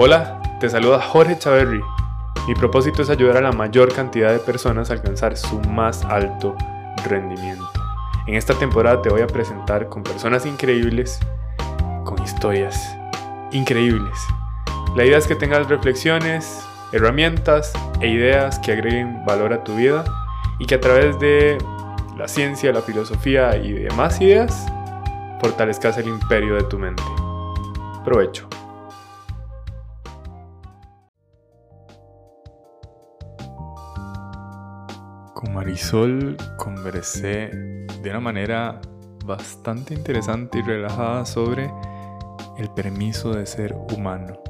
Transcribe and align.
Hola, 0.00 0.40
te 0.60 0.70
saluda 0.70 1.00
Jorge 1.00 1.36
Chaverri. 1.36 1.82
Mi 2.46 2.54
propósito 2.54 3.02
es 3.02 3.10
ayudar 3.10 3.38
a 3.38 3.40
la 3.40 3.50
mayor 3.50 3.92
cantidad 3.92 4.30
de 4.30 4.38
personas 4.38 4.90
a 4.90 4.92
alcanzar 4.92 5.36
su 5.36 5.58
más 5.62 6.04
alto 6.04 6.54
rendimiento. 7.08 7.68
En 8.28 8.36
esta 8.36 8.54
temporada 8.54 9.02
te 9.02 9.08
voy 9.08 9.22
a 9.22 9.26
presentar 9.26 9.88
con 9.88 10.04
personas 10.04 10.46
increíbles, 10.46 11.18
con 12.04 12.22
historias 12.22 12.96
increíbles. 13.50 14.16
La 14.94 15.04
idea 15.04 15.18
es 15.18 15.26
que 15.26 15.34
tengas 15.34 15.68
reflexiones, 15.68 16.64
herramientas 16.92 17.72
e 18.00 18.06
ideas 18.06 18.60
que 18.60 18.70
agreguen 18.70 19.24
valor 19.26 19.52
a 19.52 19.64
tu 19.64 19.74
vida 19.74 20.04
y 20.60 20.66
que 20.66 20.76
a 20.76 20.80
través 20.80 21.18
de 21.18 21.58
la 22.16 22.28
ciencia, 22.28 22.72
la 22.72 22.82
filosofía 22.82 23.56
y 23.56 23.72
demás 23.72 24.20
ideas 24.20 24.64
fortalezcas 25.40 25.98
el 25.98 26.06
imperio 26.06 26.54
de 26.54 26.62
tu 26.62 26.78
mente. 26.78 27.02
Provecho. 28.04 28.48
Con 35.38 35.54
Marisol 35.54 36.36
conversé 36.56 37.50
de 38.02 38.10
una 38.10 38.18
manera 38.18 38.80
bastante 39.24 39.94
interesante 39.94 40.58
y 40.58 40.62
relajada 40.62 41.24
sobre 41.26 41.70
el 42.56 42.68
permiso 42.70 43.32
de 43.32 43.46
ser 43.46 43.72
humano. 43.94 44.42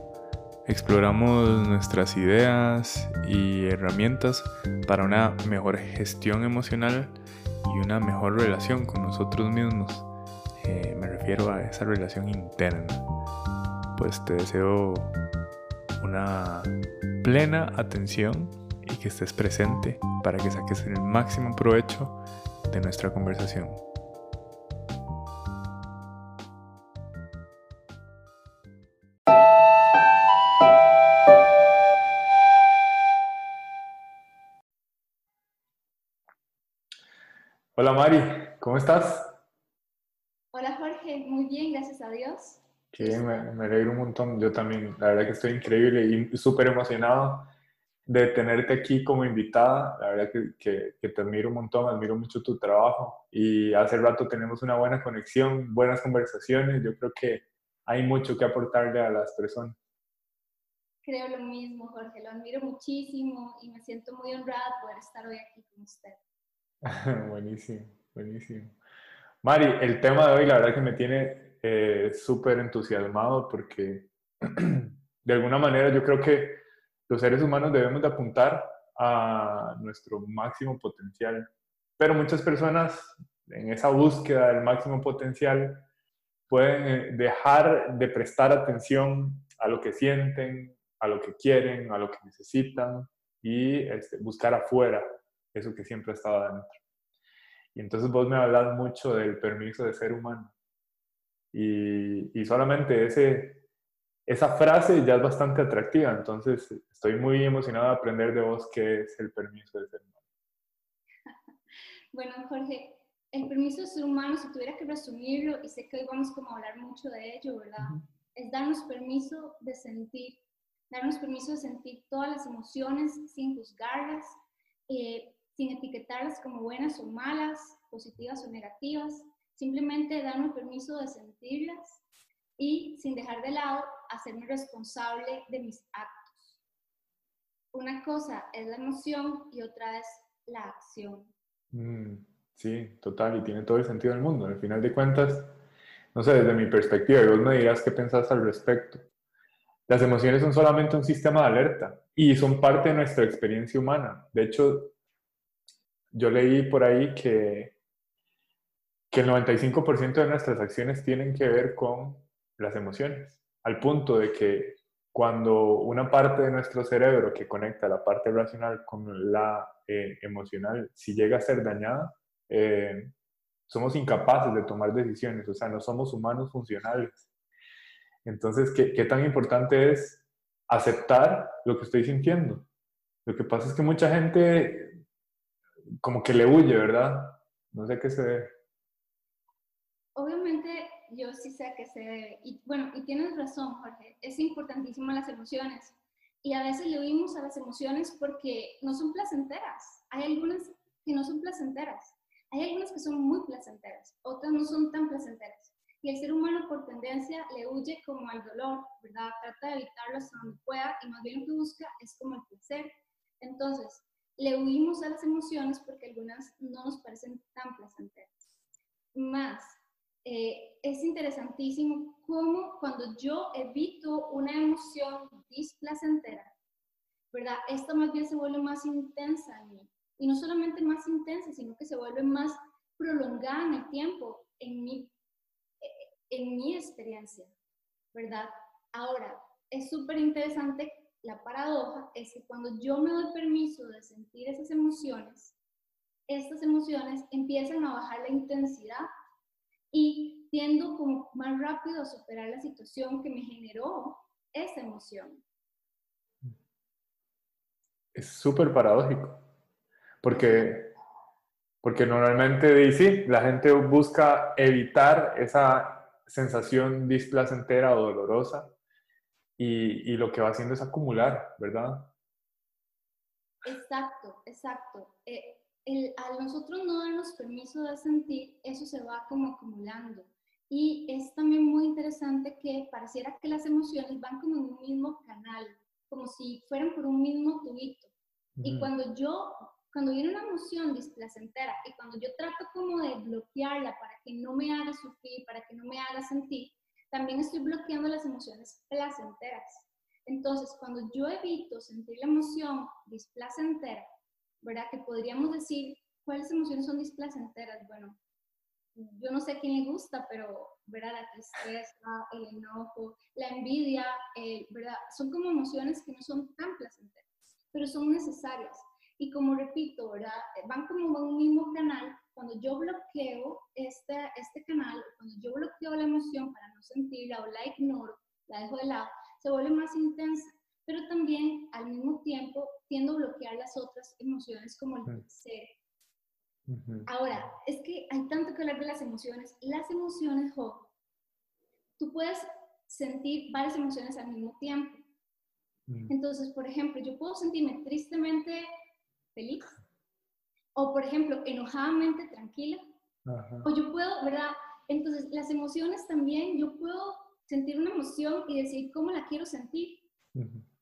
Exploramos 0.67 1.69
nuestras 1.69 2.17
ideas 2.17 3.07
y 3.29 3.67
herramientas 3.67 4.43
para 4.87 5.05
una 5.05 5.37
mejor 5.47 5.77
gestión 5.77 6.43
emocional 6.43 7.07
y 7.67 7.85
una 7.85 8.01
mejor 8.01 8.41
relación 8.41 8.87
con 8.87 9.03
nosotros 9.03 9.53
mismos. 9.53 10.03
Eh, 10.65 10.97
me 10.99 11.07
refiero 11.07 11.53
a 11.53 11.61
esa 11.61 11.85
relación 11.85 12.31
interna. 12.31 12.87
Pues 13.99 14.25
te 14.25 14.33
deseo 14.33 14.95
una 16.03 16.63
plena 17.23 17.71
atención 17.77 18.49
y 18.99 19.03
que 19.03 19.09
estés 19.09 19.33
presente 19.33 19.99
para 20.23 20.39
que 20.39 20.51
saques 20.51 20.85
el 20.87 21.01
máximo 21.01 21.55
provecho 21.55 22.25
de 22.73 22.81
nuestra 22.81 23.13
conversación. 23.13 23.69
Hola 37.75 37.93
Mari, 37.93 38.21
¿cómo 38.59 38.77
estás? 38.77 39.25
Hola 40.51 40.77
Jorge, 40.77 41.25
muy 41.29 41.47
bien, 41.47 41.73
gracias 41.73 42.01
a 42.01 42.11
Dios. 42.11 42.59
Que 42.91 43.17
me, 43.19 43.53
me 43.53 43.67
alegro 43.67 43.93
un 43.93 43.99
montón. 43.99 44.41
Yo 44.41 44.51
también, 44.51 44.97
la 44.99 45.09
verdad 45.09 45.27
que 45.27 45.33
estoy 45.33 45.53
increíble 45.53 46.05
y 46.33 46.37
súper 46.37 46.67
emocionado 46.67 47.47
de 48.09 48.29
tenerte 48.29 48.73
aquí 48.73 49.05
como 49.05 49.23
invitada. 49.25 49.99
La 50.01 50.09
verdad 50.09 50.31
que, 50.33 50.95
que, 50.99 51.09
te 51.11 51.21
admiro 51.21 51.51
un 51.51 51.57
montón, 51.57 51.95
admiro 51.95 52.17
mucho 52.17 52.43
tu 52.43 52.59
trabajo 52.59 53.27
y 53.31 53.75
hace 53.75 53.99
rato 53.99 54.27
tenemos 54.27 54.63
una 54.63 54.77
buena 54.77 55.03
conexión, 55.03 55.75
buenas 55.75 56.01
conversaciones. 56.01 56.83
Yo 56.83 56.97
creo 56.97 57.13
que 57.13 57.43
hay 57.85 58.03
mucho 58.03 58.37
que 58.37 58.47
aportarle 58.47 58.99
a 58.99 59.11
las 59.11 59.35
personas. 59.35 59.77
Creo 61.03 61.29
lo 61.29 61.45
mismo, 61.45 61.89
Jorge, 61.89 62.23
lo 62.23 62.31
admiro 62.31 62.63
muchísimo 62.63 63.59
y 63.63 63.71
me 63.71 63.81
siento 63.83 64.17
muy 64.17 64.35
honrada 64.35 64.77
poder 64.81 64.97
estar 64.99 65.27
hoy 65.27 65.37
aquí 65.37 65.63
con 65.71 65.83
usted. 65.83 66.15
buenísimo, 67.29 67.87
buenísimo. 68.15 68.71
Mari, 69.43 69.67
el 69.83 70.01
tema 70.01 70.29
de 70.29 70.35
hoy 70.35 70.47
la 70.47 70.61
verdad 70.61 70.75
que 70.75 70.81
me 70.81 70.95
tiene 70.95 71.57
eh, 71.63 72.11
súper 72.15 72.59
entusiasmado 72.59 73.49
porque 73.49 74.09
de 74.41 75.35
alguna 75.35 75.59
manera 75.59 75.93
yo 75.93 76.03
creo 76.03 76.21
que 76.21 76.68
los 77.09 77.21
seres 77.21 77.43
humanos 77.43 77.73
debemos 77.73 78.03
de 78.03 78.09
apuntar 78.09 78.65
a 78.99 79.77
nuestro 79.81 80.21
máximo 80.27 80.79
potencial. 80.79 81.49
Pero 81.97 82.15
muchas 82.15 82.43
personas 82.43 83.01
en 83.49 83.73
esa 83.73 83.89
búsqueda 83.89 84.49
del 84.53 84.63
máximo 84.63 85.01
potencial 85.01 85.79
pueden 86.49 86.87
eh, 86.87 87.11
dejar 87.13 87.97
de 87.97 88.09
prestar 88.09 88.53
atención 88.53 89.45
a 89.59 89.69
lo 89.69 89.81
que 89.81 89.93
sienten, 89.93 90.77
a 91.01 91.09
lo 91.09 91.21
que 91.21 91.35
quieren, 91.35 91.93
a 91.93 91.99
lo 91.99 92.11
que 92.11 92.19
necesitan 92.25 93.09
y 93.43 93.83
este, 93.89 94.19
buscar 94.19 94.55
afuera 94.55 95.03
eso 95.55 95.75
que 95.75 95.85
siempre 95.85 96.13
ha 96.13 96.15
estado 96.15 96.43
adentro. 96.43 96.79
Y 97.75 97.81
entonces 97.81 98.11
vos 98.11 98.29
me 98.29 98.37
hablas 98.37 98.77
mucho 98.77 99.15
del 99.15 99.39
permiso 99.39 99.85
de 99.85 99.95
ser 99.95 100.13
humano. 100.13 100.53
Y, 101.53 102.39
y 102.39 102.45
solamente 102.45 103.07
ese, 103.07 103.58
esa 104.29 104.57
frase 104.59 105.03
ya 105.07 105.15
es 105.15 105.23
bastante 105.23 105.63
atractiva, 105.63 106.11
entonces 106.11 106.71
estoy 106.93 107.19
muy 107.19 107.43
emocionado 107.43 107.87
de 107.87 107.93
aprender 107.93 108.35
de 108.35 108.43
vos 108.43 108.69
qué 108.71 109.01
es 109.01 109.19
el 109.19 109.33
permiso 109.33 109.81
de 109.81 109.89
ser 109.89 110.03
humano. 110.03 110.27
Bueno, 112.13 112.35
Jorge, 112.49 112.95
el 113.33 113.49
permiso 113.49 113.81
de 113.81 113.87
ser 113.87 114.05
humano, 114.05 114.37
si 114.37 114.53
tuviera 114.53 114.77
que 114.77 114.85
resumirlo, 114.85 115.63
y 115.63 115.69
sé 115.71 115.89
que 115.89 115.97
hoy 115.97 116.07
vamos 116.11 116.31
como 116.33 116.51
a 116.51 116.57
hablar 116.57 116.77
mucho 116.77 117.09
de 117.09 117.37
ello, 117.37 117.59
¿verdad? 117.59 117.89
Es 118.35 118.51
darnos 118.51 118.83
permiso 118.83 119.55
de 119.61 119.75
sentir, 119.75 120.39
darnos 120.91 121.19
permiso 121.19 121.53
de 121.53 121.59
sentir 121.59 122.05
todas 122.11 122.31
las 122.31 122.45
emociones 122.45 123.33
sin 123.33 123.57
juzgarlas, 123.57 124.27
eh, 124.91 125.35
sin 125.55 125.75
etiquetarlas 125.75 126.39
como 126.41 126.61
buenas 126.61 127.01
o 127.01 127.07
malas, 127.07 127.59
positivas 127.91 128.45
o 128.45 128.51
negativas, 128.51 129.23
simplemente 129.55 130.23
darnos 130.23 130.53
permiso 130.53 130.99
de 130.99 131.09
sentirlas 131.09 132.03
y 132.59 132.99
sin 133.01 133.15
dejar 133.15 133.41
de 133.41 133.53
lado 133.53 133.85
hacerme 134.11 134.47
responsable 134.47 135.45
de 135.49 135.61
mis 135.61 135.87
actos. 135.93 136.59
Una 137.73 138.03
cosa 138.05 138.47
es 138.53 138.67
la 138.67 138.77
emoción 138.77 139.45
y 139.53 139.63
otra 139.63 139.99
es 139.99 140.07
la 140.47 140.61
acción. 140.61 141.25
Mm, 141.71 142.17
sí, 142.55 142.99
total, 143.01 143.39
y 143.39 143.45
tiene 143.45 143.63
todo 143.63 143.79
el 143.79 143.85
sentido 143.85 144.13
del 144.13 144.23
mundo. 144.23 144.47
Al 144.47 144.59
final 144.59 144.83
de 144.83 144.93
cuentas, 144.93 145.45
no 146.15 146.23
sé, 146.23 146.35
desde 146.35 146.55
mi 146.55 146.67
perspectiva, 146.67 147.23
y 147.23 147.29
vos 147.29 147.39
me 147.39 147.59
dirás 147.59 147.83
qué 147.83 147.93
pensás 147.93 148.31
al 148.33 148.45
respecto. 148.45 148.99
Las 149.87 150.03
emociones 150.03 150.43
son 150.43 150.53
solamente 150.53 150.97
un 150.97 151.05
sistema 151.05 151.43
de 151.43 151.47
alerta 151.47 152.01
y 152.15 152.35
son 152.35 152.61
parte 152.61 152.89
de 152.89 152.97
nuestra 152.97 153.25
experiencia 153.25 153.79
humana. 153.79 154.27
De 154.33 154.43
hecho, 154.45 154.93
yo 156.11 156.31
leí 156.31 156.63
por 156.63 156.83
ahí 156.83 157.15
que, 157.15 157.77
que 159.11 159.21
el 159.21 159.29
95% 159.29 160.15
de 160.15 160.27
nuestras 160.27 160.59
acciones 160.59 161.05
tienen 161.05 161.33
que 161.35 161.49
ver 161.49 161.75
con 161.75 162.17
las 162.59 162.75
emociones, 162.77 163.39
al 163.65 163.79
punto 163.81 164.19
de 164.19 164.33
que 164.33 164.75
cuando 165.13 165.81
una 165.81 166.11
parte 166.11 166.43
de 166.43 166.51
nuestro 166.51 166.85
cerebro 166.85 167.33
que 167.33 167.49
conecta 167.49 167.89
la 167.89 168.05
parte 168.05 168.31
racional 168.31 168.85
con 168.85 169.33
la 169.33 169.67
eh, 169.87 170.19
emocional, 170.23 170.91
si 170.95 171.15
llega 171.15 171.39
a 171.39 171.41
ser 171.41 171.65
dañada, 171.65 172.15
eh, 172.49 173.11
somos 173.67 173.97
incapaces 173.97 174.55
de 174.55 174.63
tomar 174.63 174.95
decisiones, 174.95 175.49
o 175.49 175.55
sea, 175.55 175.69
no 175.69 175.81
somos 175.81 176.13
humanos 176.13 176.51
funcionales. 176.53 177.31
Entonces, 178.25 178.73
¿qué, 178.73 178.93
¿qué, 178.93 179.05
tan 179.05 179.25
importante 179.25 179.93
es 179.93 180.25
aceptar 180.69 181.51
lo 181.65 181.79
que 181.79 181.85
estoy 181.85 182.05
sintiendo? 182.05 182.67
Lo 183.27 183.37
que 183.37 183.45
pasa 183.45 183.69
es 183.69 183.75
que 183.75 183.83
mucha 183.83 184.09
gente 184.15 185.05
como 186.01 186.23
que 186.23 186.35
le 186.35 186.47
huye, 186.47 186.77
¿verdad? 186.77 187.39
No 187.73 187.87
sé 187.87 187.99
qué 187.99 188.11
se 188.11 188.49
yo 191.13 191.33
sí 191.35 191.51
sé 191.51 191.75
que 191.77 191.87
se 191.87 192.01
debe. 192.01 192.41
Y 192.45 192.61
bueno, 192.65 192.91
y 192.95 193.03
tienes 193.03 193.37
razón, 193.37 193.75
Jorge, 193.75 194.17
es 194.23 194.39
importantísimo 194.39 195.11
las 195.13 195.29
emociones. 195.29 195.95
Y 196.43 196.55
a 196.55 196.63
veces 196.63 196.87
le 196.87 196.99
oímos 196.99 197.37
a 197.37 197.43
las 197.43 197.57
emociones 197.57 198.17
porque 198.19 198.79
no 198.83 198.95
son 198.95 199.13
placenteras. 199.13 200.05
Hay 200.11 200.25
algunas 200.25 200.71
que 201.05 201.13
no 201.13 201.25
son 201.25 201.41
placenteras. 201.41 202.15
Hay 202.51 202.63
algunas 202.63 202.93
que 202.93 203.01
son 203.01 203.21
muy 203.21 203.45
placenteras, 203.45 204.17
otras 204.23 204.53
no 204.53 204.65
son 204.65 204.91
tan 204.91 205.09
placenteras. 205.09 205.75
Y 206.01 206.11
el 206.11 206.17
ser 206.17 206.33
humano 206.33 206.67
por 206.69 206.87
tendencia 206.87 207.45
le 207.57 207.67
huye 207.67 208.01
como 208.07 208.29
al 208.31 208.43
dolor, 208.45 208.87
¿verdad? 209.03 209.31
Trata 209.43 209.67
de 209.67 209.83
evitarlo 209.83 210.17
hasta 210.17 210.39
donde 210.39 210.59
pueda 210.65 210.97
y 211.03 211.09
más 211.09 211.23
bien 211.23 211.41
lo 211.41 211.47
que 211.47 211.53
busca 211.53 211.87
es 212.01 212.17
como 212.19 212.37
el 212.37 212.43
placer. 212.49 212.91
Entonces, 213.41 214.03
le 214.39 214.57
huimos 214.57 215.03
a 215.03 215.11
las 215.11 215.23
emociones 215.25 215.81
porque 215.81 216.07
algunas 216.07 216.55
no 216.61 216.85
nos 216.85 217.03
parecen 217.03 217.43
tan 217.55 217.77
placenteras. 217.77 218.51
Más, 219.15 219.63
eh, 220.25 220.78
es 220.91 221.05
interesantísimo 221.05 222.19
cómo 222.27 222.79
cuando 222.81 223.15
yo 223.17 223.51
evito 223.55 224.29
una 224.31 224.53
emoción 224.53 225.29
displacentera, 225.51 226.45
¿verdad? 227.33 227.57
Esta 227.69 227.95
más 227.95 228.13
bien 228.13 228.27
se 228.27 228.37
vuelve 228.37 228.59
más 228.59 228.85
intensa 228.87 229.61
en 229.63 229.73
mí. 229.75 229.89
Y 230.19 230.27
no 230.27 230.35
solamente 230.35 230.83
más 230.83 231.07
intensa, 231.07 231.53
sino 231.53 231.77
que 231.77 231.87
se 231.87 231.97
vuelve 231.97 232.23
más 232.23 232.53
prolongada 232.97 233.67
en 233.67 233.75
el 233.75 233.91
tiempo, 233.91 234.47
en 234.59 234.83
mi, 234.83 235.11
en 236.31 236.57
mi 236.57 236.77
experiencia, 236.77 237.47
¿verdad? 238.15 238.49
Ahora, 238.93 239.41
es 239.71 239.91
súper 239.91 240.19
interesante, 240.19 240.91
la 241.23 241.43
paradoja 241.45 242.11
es 242.15 242.33
que 242.33 242.45
cuando 242.47 242.77
yo 242.81 242.99
me 242.99 243.11
doy 243.11 243.33
permiso 243.33 243.87
de 243.87 244.03
sentir 244.03 244.49
esas 244.49 244.71
emociones, 244.71 245.55
estas 246.27 246.63
emociones 246.63 247.25
empiezan 247.31 247.85
a 247.85 247.95
bajar 247.95 248.21
la 248.21 248.29
intensidad 248.29 249.07
y 249.93 250.38
tiendo 250.51 250.97
como 250.97 251.31
más 251.35 251.59
rápido 251.61 252.03
a 252.03 252.05
superar 252.05 252.49
la 252.49 252.61
situación 252.61 253.23
que 253.23 253.31
me 253.31 253.43
generó 253.43 254.17
esa 254.53 254.81
emoción. 254.81 255.43
Es 258.13 258.27
súper 258.29 258.73
paradójico, 258.73 259.39
porque, 260.23 260.93
porque 261.81 262.05
normalmente 262.05 262.75
dice, 262.75 263.27
la 263.29 263.43
gente 263.43 263.71
busca 263.73 264.55
evitar 264.57 265.35
esa 265.39 266.11
sensación 266.27 267.09
displacentera 267.09 267.95
o 267.95 268.03
dolorosa 268.03 268.69
y, 269.57 270.13
y 270.13 270.17
lo 270.17 270.33
que 270.33 270.41
va 270.41 270.51
haciendo 270.51 270.75
es 270.75 270.83
acumular, 270.83 271.55
¿verdad? 271.59 272.05
Exacto, 273.65 274.43
exacto. 274.47 275.17
Eh, 275.27 275.59
el, 275.85 276.15
al 276.17 276.45
nosotros 276.45 276.85
no 276.85 277.03
darnos 277.03 277.33
permiso 277.33 277.83
de 277.83 277.97
sentir, 277.97 278.59
eso 278.63 278.85
se 278.87 279.03
va 279.03 279.27
como 279.29 279.55
acumulando. 279.55 280.25
Y 280.71 281.07
es 281.09 281.35
también 281.35 281.65
muy 281.65 281.87
interesante 281.87 282.59
que 282.61 282.89
pareciera 282.91 283.39
que 283.41 283.49
las 283.49 283.65
emociones 283.65 284.21
van 284.21 284.41
como 284.41 284.57
en 284.57 284.65
un 284.65 284.81
mismo 284.81 285.23
canal, 285.27 285.67
como 286.09 286.27
si 286.27 286.63
fueran 286.69 286.95
por 286.95 287.07
un 287.07 287.23
mismo 287.23 287.61
tubito. 287.63 288.07
Y 288.57 288.79
cuando 288.81 289.15
yo, 289.15 289.55
cuando 289.93 290.13
viene 290.13 290.31
una 290.31 290.43
emoción 290.43 290.95
displacentera 290.95 291.75
y 291.87 291.93
cuando 291.93 292.19
yo 292.19 292.29
trato 292.37 292.67
como 292.75 292.99
de 292.99 293.15
bloquearla 293.15 293.97
para 293.99 294.13
que 294.25 294.35
no 294.35 294.53
me 294.53 294.73
haga 294.73 294.93
sufrir, 294.93 295.47
para 295.47 295.61
que 295.67 295.77
no 295.77 295.85
me 295.85 295.99
haga 295.99 296.23
sentir, 296.23 296.73
también 297.11 297.41
estoy 297.41 297.61
bloqueando 297.61 298.09
las 298.09 298.25
emociones 298.25 298.83
placenteras. 298.89 299.73
Entonces, 300.27 300.75
cuando 300.79 301.09
yo 301.15 301.29
evito 301.29 301.81
sentir 301.81 302.19
la 302.19 302.27
emoción 302.27 302.87
displacentera, 303.07 304.05
¿verdad? 304.61 304.85
Que 304.91 304.99
podríamos 304.99 305.53
decir, 305.53 305.97
¿cuáles 306.25 306.51
emociones 306.51 306.87
son 306.87 306.99
displacenteras? 306.99 307.87
Bueno, 307.87 308.15
yo 309.21 309.31
no 309.31 309.41
sé 309.41 309.53
a 309.53 309.61
quién 309.61 309.85
le 309.85 309.91
gusta, 309.91 310.27
pero, 310.31 310.69
¿verdad? 310.87 311.13
La 311.13 311.31
tristeza, 311.33 312.27
el 312.33 312.47
enojo, 312.57 313.17
la 313.37 313.49
envidia, 313.49 314.07
eh, 314.37 314.67
¿verdad? 314.71 314.97
Son 315.17 315.31
como 315.31 315.51
emociones 315.51 316.03
que 316.05 316.13
no 316.13 316.23
son 316.23 316.55
tan 316.57 316.77
placenteras, 316.77 317.31
pero 317.73 317.87
son 317.87 318.11
necesarias. 318.11 318.77
Y 319.19 319.31
como 319.31 319.55
repito, 319.55 320.11
¿verdad? 320.11 320.33
Van 320.69 320.87
como 320.87 321.19
en 321.19 321.25
un 321.25 321.37
mismo 321.37 321.73
canal. 321.73 322.17
Cuando 322.35 322.61
yo 322.61 322.79
bloqueo 322.79 323.61
este, 323.75 324.15
este 324.37 324.65
canal, 324.65 325.03
cuando 325.19 325.35
yo 325.41 325.53
bloqueo 325.55 325.97
la 325.97 326.05
emoción 326.05 326.53
para 326.53 326.69
no 326.69 326.83
sentirla 326.83 327.43
o 327.43 327.47
la 327.47 327.67
ignoro, 327.67 328.17
la 328.47 328.61
dejo 328.61 328.77
de 328.77 328.87
lado, 328.87 329.09
se 329.41 329.51
vuelve 329.51 329.71
más 329.71 329.95
intensa 329.97 330.49
pero 330.89 331.07
también 331.09 331.69
al 331.73 331.91
mismo 331.91 332.23
tiempo 332.23 332.67
tiendo 332.89 333.13
a 333.13 333.17
bloquear 333.17 333.57
las 333.57 333.77
otras 333.77 334.17
emociones 334.21 334.79
como 334.79 334.97
el 334.97 335.23
placer. 336.77 337.05
Ahora, 337.07 337.53
es 337.67 337.81
que 337.83 338.07
hay 338.11 338.29
tanto 338.29 338.55
que 338.55 338.63
hablar 338.63 338.81
de 338.81 338.87
las 338.87 339.03
emociones. 339.03 339.57
Las 339.63 339.91
emociones, 339.91 340.53
jo, 340.55 340.89
tú 341.99 342.13
puedes 342.13 342.39
sentir 342.87 343.53
varias 343.53 343.77
emociones 343.77 344.17
al 344.17 344.33
mismo 344.33 344.57
tiempo. 344.59 344.97
Entonces, 346.11 346.51
por 346.53 346.67
ejemplo, 346.67 347.01
yo 347.03 347.17
puedo 347.17 347.35
sentirme 347.35 347.83
tristemente 347.83 348.67
feliz, 349.35 349.65
o 350.75 350.93
por 350.93 351.03
ejemplo, 351.03 351.43
enojadamente 351.47 352.29
tranquila, 352.29 352.77
o 353.65 353.75
yo 353.75 353.91
puedo, 353.91 354.23
¿verdad? 354.23 354.51
Entonces, 354.89 355.29
las 355.31 355.49
emociones 355.51 356.07
también, 356.07 356.59
yo 356.59 356.77
puedo 356.77 357.17
sentir 357.47 357.81
una 357.81 357.91
emoción 357.91 358.45
y 358.49 358.63
decir 358.63 358.91
cómo 358.93 359.11
la 359.11 359.27
quiero 359.29 359.47
sentir. 359.47 359.99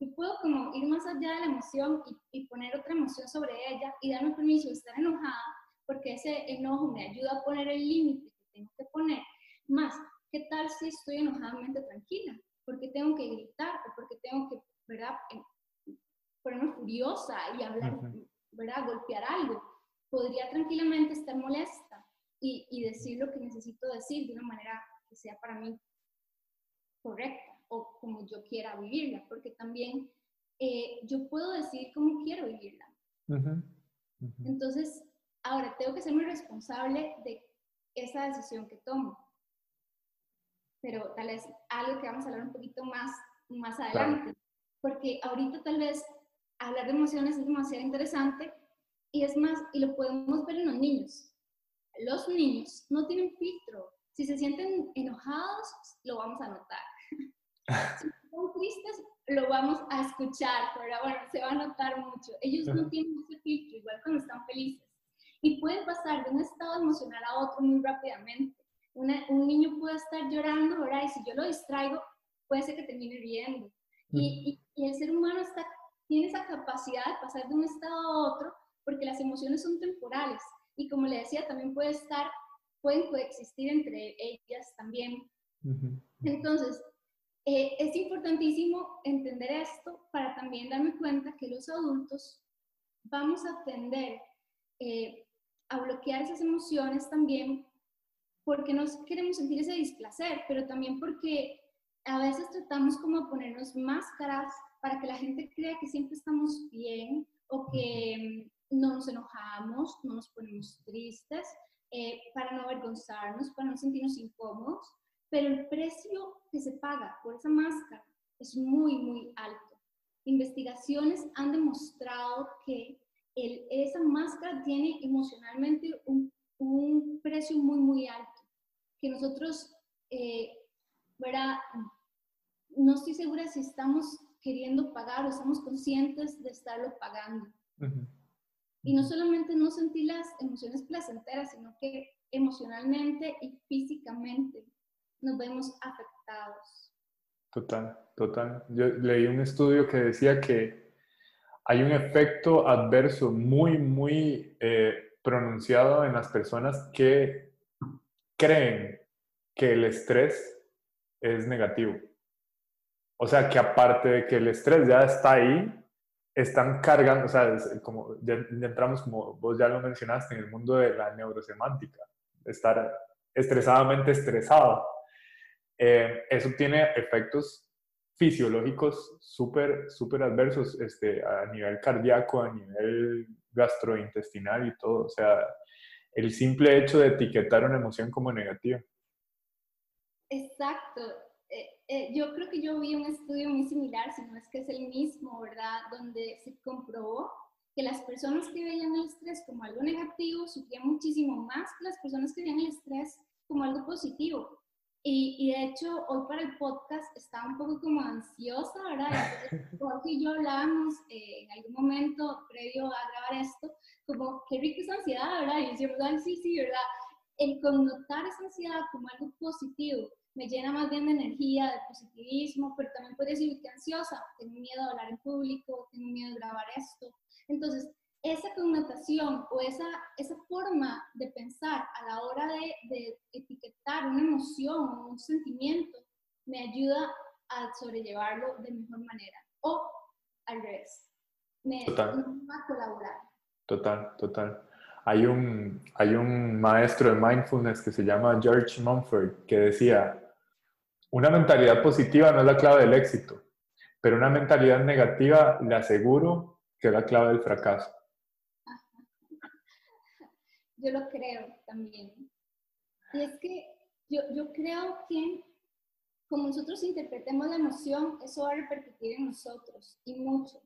Y 0.01 0.07
puedo 0.07 0.35
como 0.43 0.75
ir 0.75 0.87
más 0.87 1.07
allá 1.07 1.35
de 1.35 1.41
la 1.41 1.47
emoción 1.47 2.03
y, 2.33 2.47
poner 2.49 2.77
otra 2.77 2.93
emoción 2.93 3.27
sobre 3.29 3.53
ella 3.71 3.95
y 4.03 4.13
darme 4.13 4.35
permiso 4.35 4.69
de 4.69 4.75
estar 4.75 4.99
enojada 4.99 5.56
porque 5.87 6.15
ese 6.15 6.51
enojo 6.53 6.93
me 6.93 7.09
ayuda 7.09 7.31
a 7.33 7.45
poner 7.45 7.69
el 7.69 7.89
límite 7.89 8.29
que 8.31 8.53
tengo 8.53 8.71
que 8.77 8.85
poner. 8.93 9.23
Más, 9.69 9.95
¿qué 10.31 10.47
tal 10.51 10.69
si 10.69 10.89
estoy 10.89 11.19
enojadamente 11.19 11.83
tranquila? 11.83 12.39
porque 12.67 12.89
tengo 12.89 13.15
que 13.15 13.29
gritar 13.29 13.75
o 13.87 13.95
porque 13.95 14.17
tengo 14.23 14.51
que, 14.51 14.57
¿verdad? 14.89 15.15
Ponerme 16.43 16.73
furiosa 16.73 17.39
y 17.59 17.63
hablar, 17.63 17.99
¿verdad? 18.51 18.87
Golpear 18.87 19.25
algo. 19.25 19.63
Podría 20.11 20.51
tranquilamente 20.51 21.15
estar 21.15 21.37
molesta 21.37 22.05
y, 22.41 22.67
y 22.71 22.83
decir 22.83 23.19
lo 23.19 23.33
que 23.33 23.41
necesito 23.41 23.87
decir 23.93 24.27
de 24.27 24.35
una 24.35 24.43
manera 24.43 24.83
que 25.09 25.17
sea 25.17 25.39
para 25.41 25.59
mí 25.59 25.79
correcta 27.03 27.53
o 27.69 27.99
como 28.01 28.27
yo 28.27 28.43
quiera 28.45 28.77
vivirla, 28.77 29.25
porque 29.29 29.53
también 29.53 30.11
eh, 30.59 31.01
yo 31.05 31.29
puedo 31.29 31.53
decir 31.53 31.89
cómo 31.95 32.23
quiero 32.25 32.47
vivirla. 32.47 32.85
Entonces, 34.45 35.05
ahora 35.47 35.75
tengo 35.79 35.95
que 35.95 36.03
ser 36.03 36.13
muy 36.13 36.25
responsable 36.25 37.15
de 37.25 37.43
esa 37.95 38.27
decisión 38.27 38.67
que 38.67 38.77
tomo. 38.85 39.19
Pero 40.83 41.13
tal 41.15 41.27
vez 41.29 41.49
algo 41.69 42.01
que 42.01 42.07
vamos 42.07 42.25
a 42.25 42.29
hablar 42.29 42.47
un 42.47 42.53
poquito 42.53 42.85
más, 42.85 43.11
más 43.49 43.79
adelante, 43.81 44.35
porque 44.81 45.21
ahorita 45.23 45.63
tal 45.63 45.79
vez 45.79 46.05
hablar 46.59 46.87
de 46.87 46.93
emociones 46.93 47.37
es 47.37 47.47
demasiado 47.47 47.85
interesante 47.85 48.53
y 49.13 49.25
es 49.25 49.37
más, 49.37 49.59
y 49.73 49.81
lo 49.81 49.97
podemos 49.97 50.45
ver 50.47 50.57
en 50.57 50.67
los 50.67 50.77
niños. 50.77 51.33
Los 52.01 52.29
niños 52.29 52.87
no 52.91 53.07
tienen 53.07 53.35
filtro. 53.37 53.91
Si 54.13 54.27
se 54.27 54.37
sienten 54.37 54.91
enojados, 54.95 55.69
lo 56.05 56.19
vamos 56.19 56.41
a 56.41 56.49
notar. 56.49 56.81
Si 57.99 58.09
son 58.31 58.53
tristes, 58.53 59.03
lo 59.27 59.49
vamos 59.49 59.81
a 59.91 60.03
escuchar, 60.03 60.71
pero 60.77 60.99
bueno, 61.03 61.19
se 61.33 61.41
va 61.41 61.51
a 61.51 61.67
notar 61.67 61.99
mucho. 61.99 62.31
Ellos 62.41 62.73
no 62.73 62.89
tienen 62.89 63.25
ese 63.25 63.41
filtro, 63.41 63.79
igual 63.79 64.01
cuando 64.05 64.21
están 64.21 64.47
felices. 64.47 64.86
Y 65.47 65.61
pueden 65.61 65.87
pasar 65.87 66.25
de 66.25 66.31
un 66.33 66.41
estado 66.41 66.83
emocional 66.83 67.23
a 67.23 67.45
otro 67.45 67.61
muy 67.61 67.81
rápidamente. 67.81 68.61
un 68.95 69.47
niño 69.47 69.79
puede 69.79 69.95
estar 69.95 70.29
llorando, 70.29 70.81
¿verdad? 70.81 71.05
Y 71.05 71.09
si 71.09 71.21
yo 71.25 71.35
lo 71.37 71.47
distraigo, 71.47 72.03
puede 72.49 72.63
ser 72.63 72.75
que 72.75 72.83
termine 72.83 73.21
riendo. 73.21 73.71
Y, 74.11 74.61
y, 74.75 74.87
el 74.89 74.95
ser 74.97 75.17
humano 75.17 75.39
está, 75.39 75.65
tiene 76.09 76.27
esa 76.27 76.45
capacidad 76.49 77.05
de 77.05 77.21
pasar 77.23 77.47
de 77.47 77.55
un 77.55 77.63
estado 77.63 77.95
a 77.95 78.35
otro 78.35 78.53
porque 78.85 79.05
las 79.05 79.21
emociones 79.21 79.63
son 79.63 79.79
temporales. 79.79 80.43
Y 80.77 80.89
como 80.89 81.07
le 81.07 81.19
decía, 81.19 81.47
también 81.47 81.75
puede 81.75 81.91
estar, 81.91 82.27
pueden 82.81 83.09
coexistir 83.09 83.71
entre 83.71 84.17
ellas 84.19 84.75
también. 84.77 85.31
Entonces, 86.25 86.83
eh, 87.45 87.77
es 87.79 87.95
importantísimo 87.95 88.99
entender 89.05 89.53
esto 89.53 90.09
para 90.11 90.35
también 90.35 90.71
darme 90.71 90.97
cuenta 90.97 91.37
que 91.37 91.47
los 91.47 91.69
adultos 91.69 92.43
vamos 93.05 93.47
a 93.47 93.63
tender 93.65 94.21
eh, 94.81 95.26
a 95.69 95.81
bloquear 95.81 96.23
esas 96.23 96.41
emociones 96.41 97.09
también 97.11 97.67
porque 98.45 98.73
no 98.73 98.85
queremos 99.07 99.37
sentir 99.37 99.61
ese 99.61 99.73
displacer, 99.73 100.43
pero 100.47 100.67
también 100.67 101.01
porque 101.01 101.61
a 102.05 102.19
veces 102.21 102.49
tratamos 102.51 102.97
como 102.99 103.21
de 103.21 103.31
ponernos 103.31 103.75
máscaras 103.75 104.55
para 104.81 105.01
que 105.01 105.09
la 105.09 105.17
gente 105.17 105.51
crea 105.55 105.79
que 105.81 105.89
siempre 105.89 106.17
estamos 106.17 106.69
bien 106.71 107.27
o 107.49 107.67
que 107.73 108.47
mm, 108.71 108.79
no 108.79 108.95
nos 108.95 109.09
enojamos, 109.09 109.99
no 110.05 110.15
nos 110.15 110.29
ponemos 110.29 110.81
tristes, 110.85 111.47
eh, 111.91 112.21
para 112.35 112.53
no 112.53 112.63
avergonzarnos, 112.63 113.51
para 113.51 113.71
no 113.71 113.77
sentirnos 113.77 114.17
incómodos 114.17 114.93
pero 115.31 115.49
el 115.49 115.69
precio 115.69 116.41
que 116.51 116.61
se 116.61 116.73
paga 116.73 117.19
por 117.23 117.35
esa 117.35 117.49
máscara 117.49 118.05
es 118.39 118.57
muy, 118.57 118.99
muy 118.99 119.33
alto. 119.37 119.81
Investigaciones 120.25 121.27
han 121.35 121.53
demostrado 121.53 122.49
que 122.65 123.01
el, 123.35 123.67
esa 123.71 124.03
máscara 124.03 124.63
tiene 124.65 124.99
emocionalmente 125.27 125.91
un, 126.05 126.33
un, 126.59 127.21
precio 127.23 127.59
muy, 127.59 127.79
muy 127.79 128.07
alto, 128.07 128.43
que 129.01 129.09
nosotros, 129.09 129.75
eh, 130.11 130.53
¿verdad? 131.19 131.57
No 132.77 132.95
estoy 132.95 133.15
segura 133.15 133.47
si 133.49 133.61
estamos 133.61 134.19
queriendo 134.41 134.93
pagar 134.93 135.27
o 135.27 135.29
estamos 135.29 135.61
conscientes 135.61 136.43
de 136.43 136.51
estarlo 136.51 136.97
pagando. 136.99 137.47
Y 138.83 138.95
no 138.95 139.03
solamente 139.03 139.57
no 139.57 139.71
sentir 139.71 140.07
las 140.07 140.29
emociones 140.41 140.83
placenteras, 140.83 141.51
sino 141.51 141.77
que 141.81 142.11
emocionalmente 142.31 143.37
y 143.41 143.59
físicamente 143.69 144.65
nos 145.21 145.37
vemos 145.39 145.77
afectados. 145.81 146.93
Total, 147.53 147.99
total. 148.17 148.65
Yo 148.69 148.87
leí 148.87 149.27
un 149.27 149.41
estudio 149.41 149.89
que 149.89 149.97
decía 149.97 150.41
que 150.41 150.93
hay 151.65 151.83
un 151.83 151.91
efecto 151.91 152.69
adverso 152.69 153.33
muy, 153.33 153.79
muy 153.79 154.57
eh, 154.61 155.06
pronunciado 155.27 156.05
en 156.05 156.13
las 156.13 156.29
personas 156.29 156.89
que 156.95 157.53
creen 158.39 159.01
que 159.57 159.73
el 159.73 159.85
estrés 159.85 160.57
es 161.21 161.49
negativo. 161.49 161.99
O 163.19 163.27
sea, 163.27 163.49
que 163.49 163.59
aparte 163.59 164.09
de 164.09 164.27
que 164.27 164.37
el 164.37 164.47
estrés 164.47 164.87
ya 164.87 165.01
está 165.01 165.33
ahí, 165.33 165.85
están 166.33 166.81
cargando, 166.81 167.25
o 167.25 167.29
sea, 167.29 167.57
como 167.83 168.17
ya, 168.23 168.35
entramos, 168.35 169.03
como 169.03 169.35
vos 169.35 169.59
ya 169.59 169.67
lo 169.67 169.81
mencionaste, 169.81 170.37
en 170.37 170.43
el 170.43 170.51
mundo 170.51 170.77
de 170.77 170.95
la 170.95 171.13
neurosemántica, 171.17 172.03
estar 172.45 172.97
estresadamente 173.35 174.13
estresado. 174.13 174.87
Eh, 175.77 176.23
eso 176.31 176.51
tiene 176.57 176.93
efectos 176.95 177.66
fisiológicos 178.17 179.17
súper, 179.21 179.91
súper 179.91 180.23
adversos 180.23 180.81
este, 180.81 181.25
a 181.25 181.47
nivel 181.53 181.79
cardíaco, 181.81 182.43
a 182.43 182.53
nivel 182.53 183.27
gastrointestinal 183.53 184.69
y 184.69 184.77
todo. 184.79 185.05
O 185.05 185.09
sea, 185.09 185.47
el 186.13 186.33
simple 186.33 186.79
hecho 186.79 186.99
de 186.99 187.09
etiquetar 187.09 187.65
una 187.65 187.77
emoción 187.77 188.11
como 188.11 188.33
negativa. 188.33 188.81
Exacto. 190.31 191.03
Eh, 191.49 191.69
eh, 191.89 192.13
yo 192.15 192.35
creo 192.35 192.49
que 192.51 192.61
yo 192.61 192.81
vi 192.81 192.95
un 192.95 193.07
estudio 193.07 193.49
muy 193.51 193.67
similar, 193.67 194.13
si 194.13 194.23
no 194.23 194.37
es 194.37 194.49
que 194.49 194.59
es 194.59 194.69
el 194.69 194.89
mismo, 194.89 195.41
¿verdad? 195.41 195.83
Donde 195.91 196.41
se 196.43 196.59
comprobó 196.65 197.31
que 197.77 197.83
las 197.83 198.01
personas 198.03 198.49
que 198.49 198.65
veían 198.65 198.95
el 198.95 199.07
estrés 199.07 199.45
como 199.47 199.63
algo 199.63 199.83
negativo 199.83 200.49
sufrían 200.49 200.89
muchísimo 200.89 201.43
más 201.45 201.71
que 201.79 201.85
las 201.85 201.99
personas 201.99 202.35
que 202.35 202.43
veían 202.43 202.61
el 202.61 202.69
estrés 202.69 203.21
como 203.47 203.63
algo 203.63 203.85
positivo. 203.85 204.59
Y, 205.09 205.37
y, 205.39 205.53
de 205.53 205.67
hecho, 205.67 206.05
hoy 206.09 206.27
para 206.27 206.43
el 206.43 206.59
podcast 206.59 207.17
estaba 207.17 207.47
un 207.47 207.59
poco 207.59 207.81
como 207.81 208.01
ansiosa, 208.01 208.83
¿verdad? 208.91 209.13
Porque 209.79 210.11
y 210.11 210.25
yo 210.25 210.31
hablábamos 210.31 210.95
eh, 211.09 211.45
en 211.45 211.53
algún 211.53 211.75
momento 211.75 212.45
previo 212.51 212.87
a 212.87 213.09
grabar 213.13 213.47
esto, 213.47 213.73
como 214.05 214.43
qué 214.51 214.59
rica 214.59 214.83
esa 214.83 214.95
ansiedad, 214.95 215.43
¿verdad? 215.43 215.59
Y 215.61 215.81
yo, 215.81 215.89
¿verdad? 215.91 216.19
Sí, 216.25 216.35
sí, 216.43 216.59
¿verdad? 216.59 216.87
El 217.39 217.61
connotar 217.61 218.27
esa 218.27 218.47
ansiedad 218.47 218.81
como 218.91 219.07
algo 219.15 219.31
positivo 219.39 220.09
me 220.35 220.49
llena 220.49 220.73
más 220.73 220.91
bien 220.91 221.07
de 221.07 221.13
energía, 221.13 221.67
de 221.67 221.79
positivismo, 221.87 222.75
pero 222.77 222.91
también 222.97 223.15
puede 223.15 223.31
decir 223.31 223.61
que 223.63 223.69
ansiosa, 223.69 224.21
tengo 224.41 224.55
miedo 224.55 224.83
de 224.83 224.91
hablar 224.91 225.11
en 225.11 225.19
público, 225.19 225.89
tengo 225.93 226.09
miedo 226.09 226.35
de 226.35 226.41
grabar 226.41 226.67
esto. 226.77 227.15
Entonces, 227.47 227.93
esa 228.23 228.53
connotación 228.55 229.47
o 229.51 229.61
esa, 229.61 229.85
esa 230.17 230.35
forma 230.49 231.05
de 231.15 231.29
pensar 231.29 231.85
a 231.95 232.07
la 232.09 232.23
hora 232.23 232.47
de, 232.47 233.19
etiquetar 233.33 234.07
una 234.07 234.21
emoción 234.21 234.89
o 234.89 235.07
un 235.09 235.19
sentimiento 235.19 235.99
me 236.47 236.61
ayuda 236.61 237.13
a 237.49 237.73
sobrellevarlo 237.79 238.57
de 238.59 238.73
mejor 238.73 238.99
manera. 239.05 239.39
O 239.61 239.91
al 240.47 240.63
revés, 240.63 241.11
me, 241.65 241.85
total. 241.87 242.25
va 242.49 242.57
a 242.57 242.67
colaborar. 242.67 243.17
Total, 243.67 244.17
total. 244.17 244.63
Hay 245.05 245.27
un, 245.27 245.85
hay 245.95 246.15
un 246.15 246.61
maestro 246.61 247.15
de 247.15 247.21
mindfulness 247.21 247.83
que 247.83 247.93
se 247.93 248.05
llama 248.05 248.41
George 248.43 248.81
Mumford 248.81 249.47
que 249.47 249.59
decía, 249.59 250.23
una 251.11 251.31
mentalidad 251.31 251.83
positiva 251.83 252.33
no 252.33 252.41
es 252.41 252.47
la 252.47 252.57
clave 252.57 252.83
del 252.83 252.95
éxito, 252.95 253.43
pero 254.01 254.17
una 254.17 254.29
mentalidad 254.29 254.81
negativa 254.85 255.59
le 255.63 255.75
aseguro 255.75 256.61
que 256.79 256.89
es 256.89 256.95
la 256.95 257.05
clave 257.05 257.29
del 257.29 257.41
fracaso. 257.41 257.96
Yo 260.77 260.93
lo 260.93 261.09
creo 261.09 261.57
también. 261.67 262.13
Y 263.13 263.21
es 263.21 263.39
que 263.39 263.67
yo, 264.09 264.21
yo 264.35 264.53
creo 264.53 264.99
que 265.09 265.43
como 266.29 266.49
nosotros 266.49 266.83
interpretemos 266.83 267.49
la 267.49 267.57
emoción, 267.57 268.19
eso 268.23 268.43
va 268.43 268.51
a 268.51 268.57
repercutir 268.57 269.13
en 269.13 269.27
nosotros 269.27 269.99
y 270.05 270.15
mucho. 270.15 270.61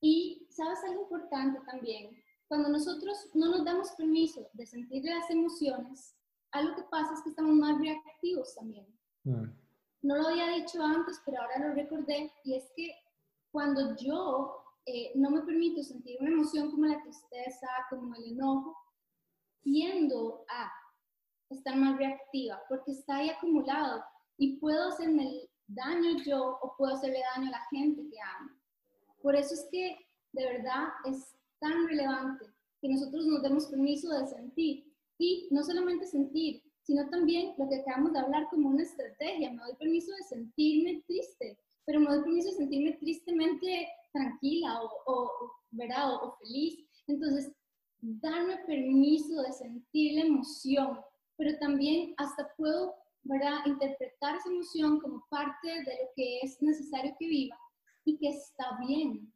Y 0.00 0.46
sabes 0.50 0.78
algo 0.84 1.02
importante 1.02 1.60
también, 1.66 2.22
cuando 2.46 2.68
nosotros 2.68 3.28
no 3.34 3.50
nos 3.50 3.64
damos 3.64 3.90
permiso 3.92 4.48
de 4.52 4.66
sentir 4.66 5.04
las 5.04 5.28
emociones, 5.30 6.14
algo 6.52 6.76
que 6.76 6.82
pasa 6.84 7.14
es 7.14 7.22
que 7.22 7.30
estamos 7.30 7.54
más 7.54 7.78
reactivos 7.78 8.54
también. 8.54 8.86
Mm. 9.24 9.50
No 10.02 10.16
lo 10.16 10.28
había 10.28 10.48
dicho 10.50 10.82
antes, 10.82 11.20
pero 11.24 11.42
ahora 11.42 11.68
lo 11.68 11.74
recordé, 11.74 12.32
y 12.44 12.54
es 12.54 12.70
que 12.76 12.94
cuando 13.50 13.96
yo 13.96 14.62
eh, 14.86 15.12
no 15.14 15.30
me 15.30 15.42
permito 15.42 15.82
sentir 15.82 16.18
una 16.20 16.30
emoción 16.30 16.70
como 16.70 16.86
la 16.86 17.02
tristeza, 17.02 17.66
como 17.90 18.14
el 18.14 18.32
enojo, 18.32 18.76
tiendo 19.62 20.44
a 20.48 20.70
estar 21.50 21.76
más 21.76 21.96
reactiva 21.96 22.60
porque 22.68 22.92
está 22.92 23.16
ahí 23.16 23.30
acumulado 23.30 24.02
y 24.36 24.56
puedo 24.58 24.88
hacerme 24.88 25.48
daño 25.66 26.18
yo 26.24 26.58
o 26.62 26.74
puedo 26.76 26.94
hacerle 26.94 27.20
daño 27.34 27.48
a 27.48 27.52
la 27.52 27.66
gente 27.70 28.02
que 28.08 28.20
amo. 28.20 28.50
Por 29.22 29.34
eso 29.36 29.54
es 29.54 29.66
que 29.70 29.98
de 30.32 30.44
verdad 30.44 30.88
es 31.06 31.34
tan 31.60 31.86
relevante 31.88 32.46
que 32.80 32.88
nosotros 32.88 33.26
nos 33.26 33.42
demos 33.42 33.66
permiso 33.66 34.08
de 34.10 34.26
sentir 34.26 34.92
y 35.18 35.48
no 35.50 35.62
solamente 35.62 36.06
sentir, 36.06 36.62
sino 36.82 37.08
también 37.10 37.54
lo 37.58 37.68
que 37.68 37.80
acabamos 37.80 38.12
de 38.12 38.20
hablar 38.20 38.46
como 38.50 38.70
una 38.70 38.82
estrategia. 38.82 39.52
Me 39.52 39.62
doy 39.62 39.74
permiso 39.76 40.12
de 40.12 40.22
sentirme 40.22 41.02
triste, 41.06 41.58
pero 41.84 42.00
me 42.00 42.06
doy 42.06 42.22
permiso 42.22 42.50
de 42.50 42.56
sentirme 42.56 42.92
tristemente 42.92 43.88
tranquila 44.12 44.80
o, 44.82 44.90
o, 45.06 45.52
¿verdad? 45.72 46.14
o 46.14 46.36
feliz. 46.38 46.86
Entonces, 47.08 47.52
darme 48.00 48.58
permiso 48.66 49.42
de 49.42 49.52
sentir 49.52 50.14
la 50.14 50.26
emoción, 50.26 51.00
pero 51.36 51.58
también 51.58 52.14
hasta 52.16 52.48
puedo 52.56 52.94
¿verdad? 53.24 53.58
interpretar 53.66 54.36
esa 54.36 54.48
emoción 54.48 55.00
como 55.00 55.24
parte 55.30 55.68
de 55.68 55.82
lo 55.82 56.10
que 56.16 56.40
es 56.40 56.60
necesario 56.62 57.14
que 57.18 57.26
viva 57.26 57.56
y 58.04 58.18
que 58.18 58.30
está 58.30 58.78
bien. 58.86 59.32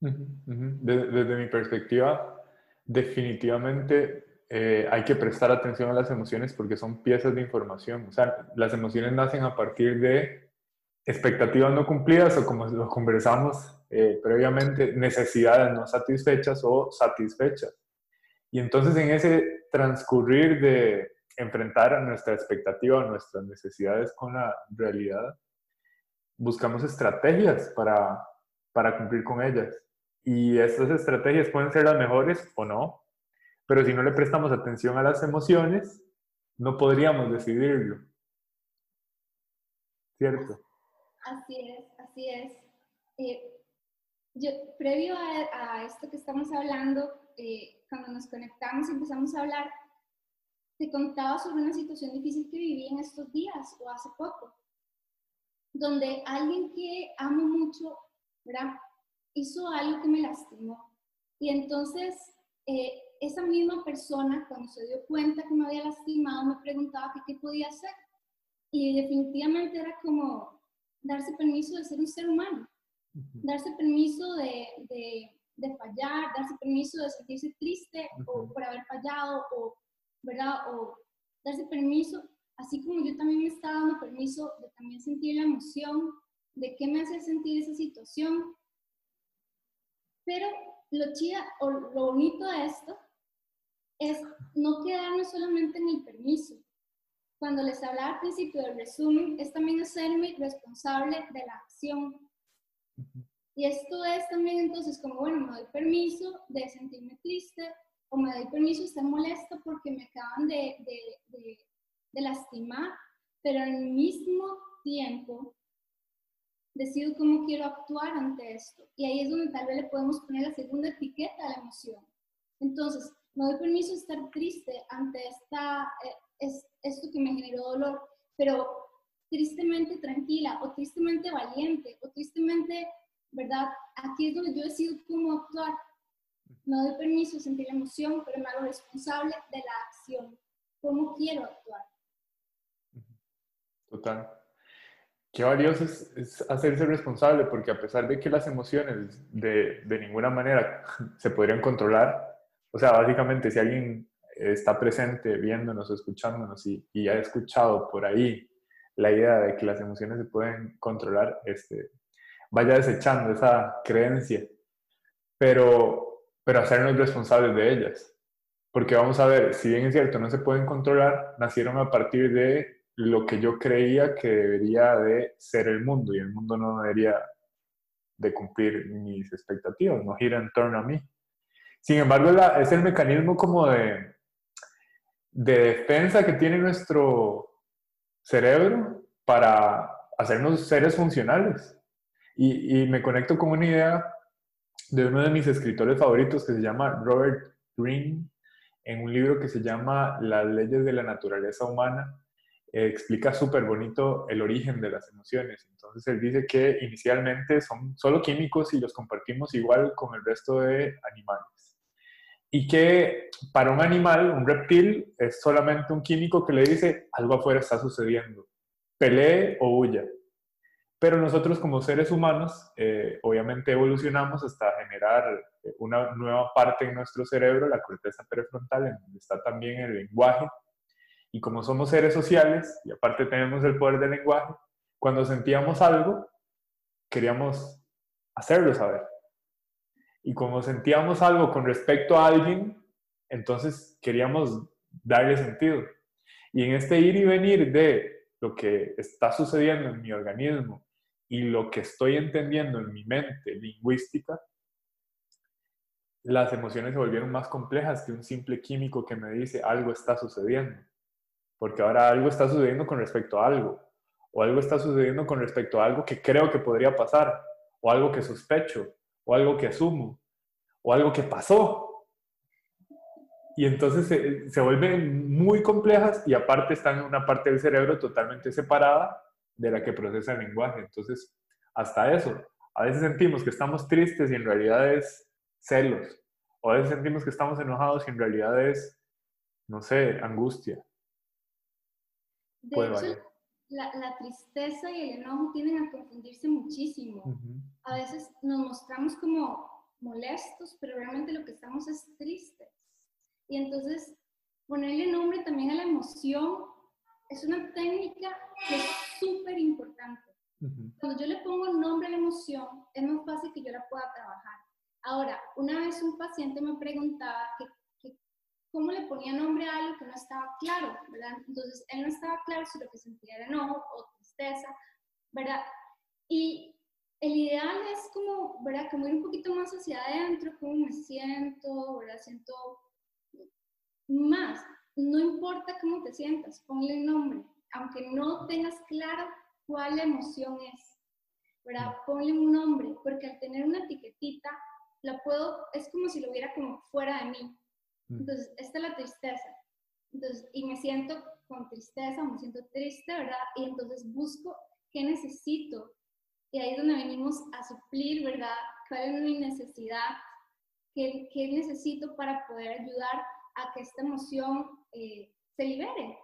Desde, 0.00 1.36
mi 1.36 1.46
perspectiva, 1.48 2.42
definitivamente 2.84 4.42
eh, 4.48 4.88
hay 4.90 5.04
que 5.04 5.14
prestar 5.14 5.50
atención 5.50 5.90
a 5.90 5.92
las 5.92 6.10
emociones 6.10 6.52
porque 6.54 6.76
son 6.76 7.02
piezas 7.02 7.34
de 7.34 7.42
información. 7.42 8.06
O 8.08 8.12
sea, 8.12 8.48
las 8.56 8.72
emociones 8.72 9.12
nacen 9.12 9.42
a 9.42 9.54
partir 9.54 10.00
de 10.00 10.50
expectativas 11.04 11.72
no 11.72 11.86
cumplidas 11.86 12.36
o 12.38 12.46
como 12.46 12.66
lo 12.66 12.88
conversamos 12.88 13.76
eh, 13.90 14.20
previamente, 14.22 14.92
necesidades 14.92 15.72
no 15.72 15.86
satisfechas 15.86 16.62
o 16.64 16.90
satisfechas. 16.90 17.74
Y 18.50 18.58
entonces 18.58 18.96
en 18.96 19.10
ese 19.10 19.66
transcurrir 19.70 20.60
de 20.60 21.12
enfrentar 21.36 21.94
a 21.94 22.00
nuestra 22.00 22.34
expectativa, 22.34 23.04
nuestras 23.04 23.44
necesidades 23.44 24.12
con 24.14 24.34
la 24.34 24.54
realidad, 24.70 25.38
buscamos 26.36 26.82
estrategias 26.84 27.72
para, 27.76 28.26
para 28.72 28.98
cumplir 28.98 29.24
con 29.24 29.42
ellas. 29.42 29.74
Y 30.24 30.58
estas 30.58 30.90
estrategias 30.90 31.48
pueden 31.48 31.72
ser 31.72 31.84
las 31.84 31.96
mejores 31.96 32.52
o 32.56 32.64
no, 32.64 33.04
pero 33.66 33.84
si 33.84 33.94
no 33.94 34.02
le 34.02 34.12
prestamos 34.12 34.52
atención 34.52 34.98
a 34.98 35.02
las 35.02 35.22
emociones, 35.22 36.02
no 36.58 36.76
podríamos 36.76 37.32
decidirlo. 37.32 38.00
¿Cierto? 40.18 40.60
Así 41.24 41.70
es, 41.70 41.84
así 41.98 42.28
es. 42.28 42.52
Eh, 43.16 43.62
yo, 44.34 44.50
previo 44.78 45.14
a, 45.16 45.78
a, 45.78 45.84
esto 45.84 46.10
que 46.10 46.16
estamos 46.16 46.52
hablando, 46.52 47.29
eh, 47.40 47.84
cuando 47.88 48.12
nos 48.12 48.26
conectamos 48.26 48.88
y 48.88 48.92
empezamos 48.92 49.34
a 49.34 49.40
hablar, 49.40 49.70
te 50.78 50.90
contaba 50.90 51.38
sobre 51.38 51.62
una 51.62 51.72
situación 51.72 52.12
difícil 52.12 52.50
que 52.50 52.58
viví 52.58 52.86
en 52.88 52.98
estos 52.98 53.32
días 53.32 53.76
o 53.80 53.88
hace 53.88 54.10
poco, 54.18 54.54
donde 55.72 56.22
alguien 56.26 56.72
que 56.74 57.14
amo 57.18 57.44
mucho, 57.44 57.96
¿verdad? 58.44 58.74
Hizo 59.34 59.66
algo 59.68 60.02
que 60.02 60.08
me 60.08 60.20
lastimó. 60.20 60.92
Y 61.38 61.48
entonces, 61.48 62.14
eh, 62.66 62.92
esa 63.20 63.42
misma 63.42 63.82
persona, 63.84 64.44
cuando 64.48 64.70
se 64.70 64.86
dio 64.86 65.04
cuenta 65.06 65.42
que 65.42 65.54
me 65.54 65.66
había 65.66 65.84
lastimado, 65.84 66.44
me 66.44 66.56
preguntaba 66.56 67.14
qué 67.26 67.36
podía 67.36 67.68
hacer. 67.68 67.94
Y 68.70 69.00
definitivamente 69.00 69.78
era 69.78 69.98
como 70.02 70.60
darse 71.02 71.32
permiso 71.38 71.76
de 71.76 71.84
ser 71.84 71.98
un 71.98 72.06
ser 72.06 72.28
humano, 72.28 72.68
darse 73.32 73.72
permiso 73.72 74.34
de, 74.34 74.66
de 74.88 75.39
de 75.60 75.76
fallar, 75.76 76.32
darse 76.36 76.54
permiso 76.60 77.02
de 77.02 77.10
sentirse 77.10 77.54
triste 77.58 78.08
o 78.26 78.48
por 78.52 78.64
haber 78.64 78.84
fallado 78.86 79.44
o, 79.56 79.74
¿verdad? 80.22 80.74
O 80.74 80.96
darse 81.44 81.66
permiso, 81.66 82.22
así 82.56 82.82
como 82.84 83.04
yo 83.04 83.16
también 83.16 83.40
me 83.40 83.48
estaba 83.48 83.80
dando 83.80 84.00
permiso 84.00 84.52
de 84.60 84.68
también 84.76 85.00
sentir 85.00 85.36
la 85.36 85.42
emoción 85.42 86.12
de 86.54 86.74
qué 86.76 86.86
me 86.86 87.02
hace 87.02 87.20
sentir 87.20 87.62
esa 87.62 87.74
situación. 87.74 88.54
Pero 90.24 90.46
lo 90.90 91.12
chida 91.14 91.46
o 91.60 91.70
lo 91.70 91.90
bonito 91.90 92.44
de 92.44 92.66
esto 92.66 92.98
es 93.98 94.18
no 94.54 94.82
quedarnos 94.82 95.30
solamente 95.30 95.78
en 95.78 95.88
el 95.88 96.04
permiso. 96.04 96.54
Cuando 97.38 97.62
les 97.62 97.82
hablaba 97.82 98.14
al 98.14 98.20
principio 98.20 98.62
del 98.62 98.76
resumen, 98.76 99.38
es 99.38 99.52
también 99.52 99.80
hacerme 99.80 100.36
responsable 100.38 101.16
de 101.32 101.46
la 101.46 101.54
acción. 101.54 102.30
Y 103.60 103.66
esto 103.66 104.02
es 104.06 104.26
también 104.30 104.58
entonces 104.58 104.98
como, 105.02 105.16
bueno, 105.16 105.46
me 105.46 105.58
doy 105.58 105.66
permiso 105.70 106.32
de 106.48 106.66
sentirme 106.70 107.18
triste 107.22 107.70
o 108.08 108.16
me 108.16 108.32
doy 108.32 108.46
permiso 108.46 108.80
de 108.80 108.88
estar 108.88 109.04
molesto 109.04 109.60
porque 109.62 109.90
me 109.90 110.04
acaban 110.04 110.48
de, 110.48 110.76
de, 110.78 111.58
de, 112.12 112.20
lastimar, 112.22 112.90
pero 113.42 113.60
al 113.60 113.90
mismo 113.90 114.46
tiempo 114.82 115.54
decido 116.72 117.14
cómo 117.18 117.44
quiero 117.44 117.66
actuar 117.66 118.08
ante 118.16 118.54
esto. 118.54 118.82
Y 118.96 119.04
ahí 119.04 119.20
es 119.20 119.30
donde 119.30 119.52
tal 119.52 119.66
vez 119.66 119.76
le 119.76 119.88
podemos 119.90 120.20
poner 120.20 120.48
la 120.48 120.54
segunda 120.54 120.88
etiqueta 120.88 121.44
a 121.44 121.50
la 121.50 121.56
emoción. 121.56 122.02
Entonces, 122.60 123.12
me 123.34 123.44
doy 123.44 123.58
permiso 123.58 123.92
de 123.92 123.98
estar 123.98 124.30
triste 124.30 124.72
ante 124.88 125.18
esta, 125.28 125.82
eh, 126.06 126.14
es, 126.38 126.66
esto 126.82 127.08
que 127.12 127.20
me 127.20 127.34
generó 127.34 127.72
dolor, 127.72 128.08
pero 128.38 128.66
tristemente 129.28 129.98
tranquila 129.98 130.60
o 130.62 130.72
tristemente 130.72 131.30
valiente 131.30 131.98
o 132.00 132.08
tristemente 132.08 132.88
¿verdad? 133.32 133.68
Aquí 133.96 134.28
es 134.28 134.34
donde 134.34 134.54
yo 134.54 134.64
decido 134.64 134.96
cómo 135.06 135.40
actuar. 135.40 135.74
No 136.64 136.84
doy 136.84 136.98
permiso 136.98 137.36
de 137.36 137.42
sentir 137.42 137.68
emoción, 137.68 138.22
pero 138.24 138.38
me 138.38 138.48
hago 138.50 138.66
responsable 138.66 139.34
de 139.50 139.58
la 139.58 139.72
acción. 139.86 140.38
¿Cómo 140.80 141.14
quiero 141.16 141.44
actuar? 141.44 141.82
Total. 143.88 144.30
Qué 145.32 145.44
valioso 145.44 145.84
es, 145.84 146.44
hacerse 146.50 146.86
responsable, 146.86 147.44
porque 147.44 147.70
a 147.70 147.80
pesar 147.80 148.08
de 148.08 148.18
que 148.18 148.30
las 148.30 148.46
emociones 148.46 149.18
de, 149.32 149.82
de, 149.84 149.98
ninguna 150.00 150.30
manera 150.30 150.84
se 151.18 151.30
podrían 151.30 151.60
controlar, 151.60 152.36
o 152.72 152.78
sea, 152.78 152.92
básicamente 152.92 153.50
si 153.50 153.58
alguien 153.58 154.10
está 154.34 154.78
presente 154.78 155.36
viéndonos 155.36 155.90
o 155.90 155.94
escuchándonos 155.94 156.66
y, 156.66 156.84
y 156.92 157.08
ha 157.08 157.18
escuchado 157.18 157.88
por 157.90 158.04
ahí 158.04 158.50
la 158.96 159.12
idea 159.12 159.40
de 159.40 159.56
que 159.56 159.66
las 159.66 159.80
emociones 159.80 160.18
se 160.18 160.24
pueden 160.24 160.76
controlar, 160.78 161.40
este, 161.44 161.90
vaya 162.50 162.74
desechando 162.74 163.32
esa 163.32 163.76
creencia, 163.84 164.42
pero, 165.38 166.24
pero 166.44 166.60
hacernos 166.60 166.96
responsables 166.96 167.54
de 167.54 167.72
ellas. 167.72 168.16
Porque 168.72 168.94
vamos 168.94 169.18
a 169.18 169.26
ver, 169.26 169.54
si 169.54 169.68
bien 169.68 169.86
es 169.86 169.92
cierto, 169.92 170.18
no 170.18 170.30
se 170.30 170.38
pueden 170.38 170.66
controlar, 170.66 171.34
nacieron 171.38 171.78
a 171.78 171.90
partir 171.90 172.32
de 172.32 172.82
lo 172.96 173.24
que 173.24 173.40
yo 173.40 173.58
creía 173.58 174.14
que 174.14 174.28
debería 174.28 174.96
de 174.96 175.34
ser 175.38 175.68
el 175.68 175.84
mundo 175.84 176.14
y 176.14 176.18
el 176.18 176.32
mundo 176.32 176.56
no 176.56 176.82
debería 176.82 177.16
de 178.16 178.34
cumplir 178.34 178.86
mis 178.90 179.32
expectativas, 179.32 180.04
no 180.04 180.14
gira 180.16 180.38
en 180.38 180.50
torno 180.52 180.78
a 180.78 180.82
mí. 180.82 181.00
Sin 181.80 181.96
embargo, 181.96 182.30
es 182.60 182.70
el 182.72 182.82
mecanismo 182.82 183.34
como 183.34 183.66
de, 183.66 184.14
de 185.30 185.58
defensa 185.58 186.24
que 186.24 186.34
tiene 186.34 186.58
nuestro 186.58 187.48
cerebro 188.22 189.02
para 189.24 189.90
hacernos 190.18 190.68
seres 190.68 190.94
funcionales. 190.94 191.79
Y, 192.42 192.86
me 192.86 193.02
conecto 193.02 193.36
con 193.36 193.50
una 193.50 193.66
idea 193.66 194.14
de 194.88 195.04
uno 195.04 195.20
de 195.22 195.28
mis 195.28 195.46
escritores 195.46 195.98
favoritos 195.98 196.46
que 196.46 196.54
se 196.54 196.62
llama 196.62 196.98
Robert 197.04 197.54
Greene, 197.76 198.30
en 198.82 199.02
un 199.02 199.12
libro 199.12 199.38
que 199.38 199.46
se 199.46 199.60
llama 199.60 200.18
Las 200.22 200.46
leyes 200.46 200.82
de 200.82 200.92
la 200.94 201.02
naturaleza 201.02 201.66
humana, 201.66 202.18
explica 202.72 203.34
súper 203.34 203.64
bonito 203.64 204.26
el 204.30 204.40
origen 204.40 204.80
de 204.80 204.88
las 204.88 205.06
emociones. 205.12 205.66
Entonces 205.70 206.06
él 206.06 206.18
dice 206.18 206.46
que 206.46 206.78
inicialmente 206.80 207.60
son 207.60 207.94
solo 207.98 208.22
químicos 208.22 208.72
y 208.72 208.80
los 208.80 208.94
compartimos 208.94 209.54
igual 209.54 209.92
con 209.94 210.14
el 210.14 210.24
resto 210.24 210.60
de 210.60 210.98
animales. 211.12 211.78
Y 212.50 212.66
que 212.66 213.28
para 213.52 213.70
un 213.70 213.82
animal, 213.82 214.30
un 214.30 214.48
reptil, 214.48 215.12
es 215.18 215.42
solamente 215.42 215.92
un 215.92 216.02
químico 216.02 216.46
que 216.46 216.54
le 216.54 216.62
dice 216.62 217.08
algo 217.12 217.34
afuera 217.34 217.60
está 217.60 217.78
sucediendo, 217.78 218.48
pelee 218.96 219.58
o 219.60 219.78
huya. 219.78 220.06
Pero 221.00 221.16
nosotros 221.16 221.58
como 221.58 221.80
seres 221.80 222.10
humanos, 222.10 222.72
eh, 222.76 223.18
obviamente 223.22 223.72
evolucionamos 223.72 224.44
hasta 224.44 224.70
generar 224.82 225.42
una 225.78 226.14
nueva 226.14 226.52
parte 226.54 226.84
en 226.84 226.94
nuestro 226.94 227.24
cerebro, 227.24 227.70
la 227.70 227.80
corteza 227.80 228.22
prefrontal, 228.28 228.86
en 228.86 228.98
donde 229.00 229.18
está 229.18 229.42
también 229.42 229.80
el 229.80 229.94
lenguaje. 229.94 230.46
Y 231.32 231.40
como 231.40 231.62
somos 231.62 231.88
seres 231.88 232.12
sociales, 232.12 232.82
y 232.84 232.92
aparte 232.92 233.24
tenemos 233.24 233.64
el 233.64 233.78
poder 233.78 233.98
del 233.98 234.10
lenguaje, 234.10 234.52
cuando 234.98 235.24
sentíamos 235.24 235.80
algo, 235.80 236.28
queríamos 237.08 237.82
hacerlo 238.34 238.74
saber. 238.74 239.02
Y 240.22 240.34
como 240.34 240.60
sentíamos 240.60 241.22
algo 241.22 241.50
con 241.50 241.64
respecto 241.64 242.18
a 242.18 242.26
alguien, 242.26 242.78
entonces 243.30 243.98
queríamos 244.02 244.68
darle 245.02 245.38
sentido. 245.38 245.82
Y 246.52 246.62
en 246.62 246.74
este 246.74 246.98
ir 246.98 247.16
y 247.16 247.24
venir 247.24 247.72
de 247.72 248.28
lo 248.42 248.54
que 248.54 248.94
está 248.98 249.32
sucediendo 249.32 249.88
en 249.88 250.02
mi 250.02 250.12
organismo 250.12 250.84
y 251.30 251.42
lo 251.42 251.70
que 251.70 251.80
estoy 251.80 252.16
entendiendo 252.16 252.80
en 252.80 252.92
mi 252.92 253.04
mente 253.04 253.54
lingüística, 253.54 254.40
las 256.24 256.52
emociones 256.52 256.92
se 256.92 256.98
volvieron 256.98 257.30
más 257.30 257.46
complejas 257.46 258.02
que 258.02 258.10
un 258.10 258.24
simple 258.24 258.60
químico 258.60 259.06
que 259.06 259.14
me 259.14 259.30
dice 259.30 259.62
algo 259.62 259.92
está 259.92 260.16
sucediendo. 260.16 260.76
Porque 261.56 261.82
ahora 261.82 262.08
algo 262.08 262.28
está 262.28 262.48
sucediendo 262.48 262.84
con 262.84 262.98
respecto 262.98 263.38
a 263.38 263.46
algo. 263.46 263.80
O 264.32 264.42
algo 264.42 264.58
está 264.58 264.80
sucediendo 264.80 265.24
con 265.24 265.38
respecto 265.38 265.80
a 265.80 265.86
algo 265.86 266.04
que 266.04 266.20
creo 266.20 266.50
que 266.50 266.58
podría 266.58 266.96
pasar. 266.96 267.40
O 267.80 267.92
algo 267.92 268.10
que 268.10 268.22
sospecho. 268.22 268.92
O 269.24 269.32
algo 269.32 269.56
que 269.56 269.68
asumo. 269.68 270.20
O 270.82 270.92
algo 270.92 271.12
que 271.12 271.22
pasó. 271.22 272.06
Y 273.56 273.66
entonces 273.66 274.08
se, 274.08 274.50
se 274.50 274.60
vuelven 274.60 275.30
muy 275.32 275.62
complejas 275.62 276.26
y 276.26 276.34
aparte 276.34 276.74
están 276.74 276.98
en 276.98 277.04
una 277.04 277.24
parte 277.24 277.50
del 277.50 277.60
cerebro 277.60 278.00
totalmente 278.00 278.50
separada 278.50 279.22
de 279.60 279.70
la 279.70 279.84
que 279.84 279.92
procesa 279.92 280.32
el 280.32 280.40
lenguaje. 280.40 280.80
Entonces, 280.80 281.34
hasta 281.74 282.12
eso. 282.14 282.34
A 282.74 282.84
veces 282.84 283.02
sentimos 283.02 283.44
que 283.44 283.50
estamos 283.50 283.86
tristes 283.86 284.30
y 284.30 284.34
en 284.34 284.44
realidad 284.44 284.94
es 284.94 285.28
celos. 285.60 286.18
O 286.60 286.70
a 286.70 286.76
veces 286.76 286.90
sentimos 286.90 287.24
que 287.24 287.30
estamos 287.30 287.60
enojados 287.60 288.04
y 288.06 288.10
en 288.10 288.18
realidad 288.18 288.68
es, 288.68 288.98
no 289.68 289.82
sé, 289.82 290.18
angustia. 290.22 290.82
De 292.62 292.86
hecho, 292.86 293.22
la, 293.68 294.16
tristeza 294.18 294.90
y 294.90 295.10
el 295.10 295.22
enojo 295.22 295.52
tienden 295.52 295.84
a 295.84 295.90
confundirse 295.90 296.48
muchísimo. 296.48 297.38
A 297.84 297.96
veces 297.96 298.30
nos 298.42 298.60
mostramos 298.60 299.14
como 299.16 299.68
molestos, 300.00 300.76
pero 300.80 300.96
realmente 300.96 301.32
lo 301.32 301.44
que 301.44 301.52
estamos 301.52 301.86
es 301.88 302.04
tristes. 302.18 302.68
Y 303.48 303.56
entonces, 303.58 304.14
ponerle 304.66 305.12
nombre 305.12 305.42
también 305.44 305.70
a 305.70 305.74
la 305.74 305.82
emoción 305.84 306.64
es 307.30 307.44
una 307.44 307.72
técnica 307.72 308.36
que 308.68 308.76
súper 309.20 309.58
importante. 309.58 310.30
Cuando 310.98 311.18
yo 311.18 311.26
le 311.26 311.38
pongo 311.38 311.72
nombre 311.72 312.08
a 312.08 312.10
la 312.10 312.18
emoción, 312.18 312.84
es 312.92 313.02
más 313.02 313.24
fácil 313.24 313.50
que 313.54 313.62
yo 313.62 313.72
la 313.72 313.88
pueda 313.88 314.12
trabajar. 314.14 314.58
Ahora, 315.02 315.40
una 315.56 315.80
vez 315.80 316.02
un 316.02 316.18
paciente 316.18 316.60
me 316.60 316.76
preguntaba 316.78 317.48
que, 317.58 317.66
cómo 318.70 318.92
le 318.92 319.06
ponía 319.06 319.32
nombre 319.32 319.66
a 319.66 319.76
algo 319.76 319.98
que 319.98 320.04
no 320.04 320.14
estaba 320.14 320.54
claro, 320.60 320.96
¿verdad? 321.08 321.38
Entonces, 321.48 321.84
él 321.88 322.02
no 322.02 322.08
estaba 322.08 322.38
claro 322.44 322.66
si 322.66 322.78
lo 322.78 322.90
que 322.90 322.98
sentía 322.98 323.36
era 323.36 323.46
enojo 323.46 323.82
o 323.96 324.08
tristeza, 324.16 324.68
¿verdad? 325.32 325.64
Y 326.28 326.76
el 327.20 327.32
ideal 327.32 327.78
es 327.92 328.10
como, 328.12 328.62
¿verdad? 328.62 328.88
Como 328.90 329.08
ir 329.08 329.14
un 329.14 329.22
poquito 329.22 329.54
más 329.54 329.70
hacia 329.72 330.02
adentro, 330.04 330.52
cómo 330.60 330.74
me 330.74 330.92
siento, 330.92 331.98
¿verdad? 331.98 332.18
Siento 332.22 332.52
más. 334.08 334.64
No 334.96 335.18
importa 335.18 335.78
cómo 335.80 336.02
te 336.02 336.12
sientas, 336.12 336.62
ponle 336.66 336.98
nombre. 336.98 337.44
Aunque 337.72 338.10
no 338.10 338.46
tengas 338.46 338.74
claro 338.88 339.28
cuál 339.66 339.98
emoción 339.98 340.58
es, 340.72 340.98
¿verdad? 341.64 341.94
Ponle 342.06 342.32
un 342.32 342.52
nombre, 342.52 342.96
porque 343.02 343.28
al 343.28 343.38
tener 343.38 343.64
una 343.64 343.84
etiquetita, 343.84 344.50
la 345.02 345.22
puedo, 345.22 345.66
es 345.72 345.88
como 345.90 346.08
si 346.08 346.20
lo 346.20 346.30
hubiera 346.30 346.52
como 346.54 346.80
fuera 346.90 347.24
de 347.24 347.30
mí. 347.30 347.58
Mm. 348.08 348.20
Entonces, 348.20 348.52
esta 348.56 348.78
es 348.78 348.84
la 348.84 348.96
tristeza. 348.96 349.56
Entonces, 350.12 350.48
y 350.52 350.66
me 350.66 350.76
siento 350.76 351.22
con 351.46 351.68
tristeza, 351.68 352.22
me 352.22 352.38
siento 352.38 352.60
triste, 352.72 353.12
¿verdad? 353.12 353.38
Y 353.56 353.64
entonces 353.64 354.12
busco 354.12 354.56
qué 354.92 355.04
necesito. 355.04 355.92
Y 356.52 356.60
ahí 356.60 356.70
es 356.72 356.78
donde 356.78 356.94
venimos 356.94 357.40
a 357.52 357.62
suplir, 357.62 358.24
¿verdad? 358.24 358.56
¿Cuál 358.88 359.14
es 359.14 359.22
mi 359.22 359.38
necesidad? 359.38 360.10
¿Qué, 360.94 361.28
qué 361.32 361.48
necesito 361.48 362.16
para 362.16 362.44
poder 362.48 362.80
ayudar 362.80 363.24
a 363.54 363.72
que 363.72 363.82
esta 363.82 364.02
emoción 364.02 364.66
eh, 364.92 365.32
se 365.56 365.64
libere? 365.64 366.18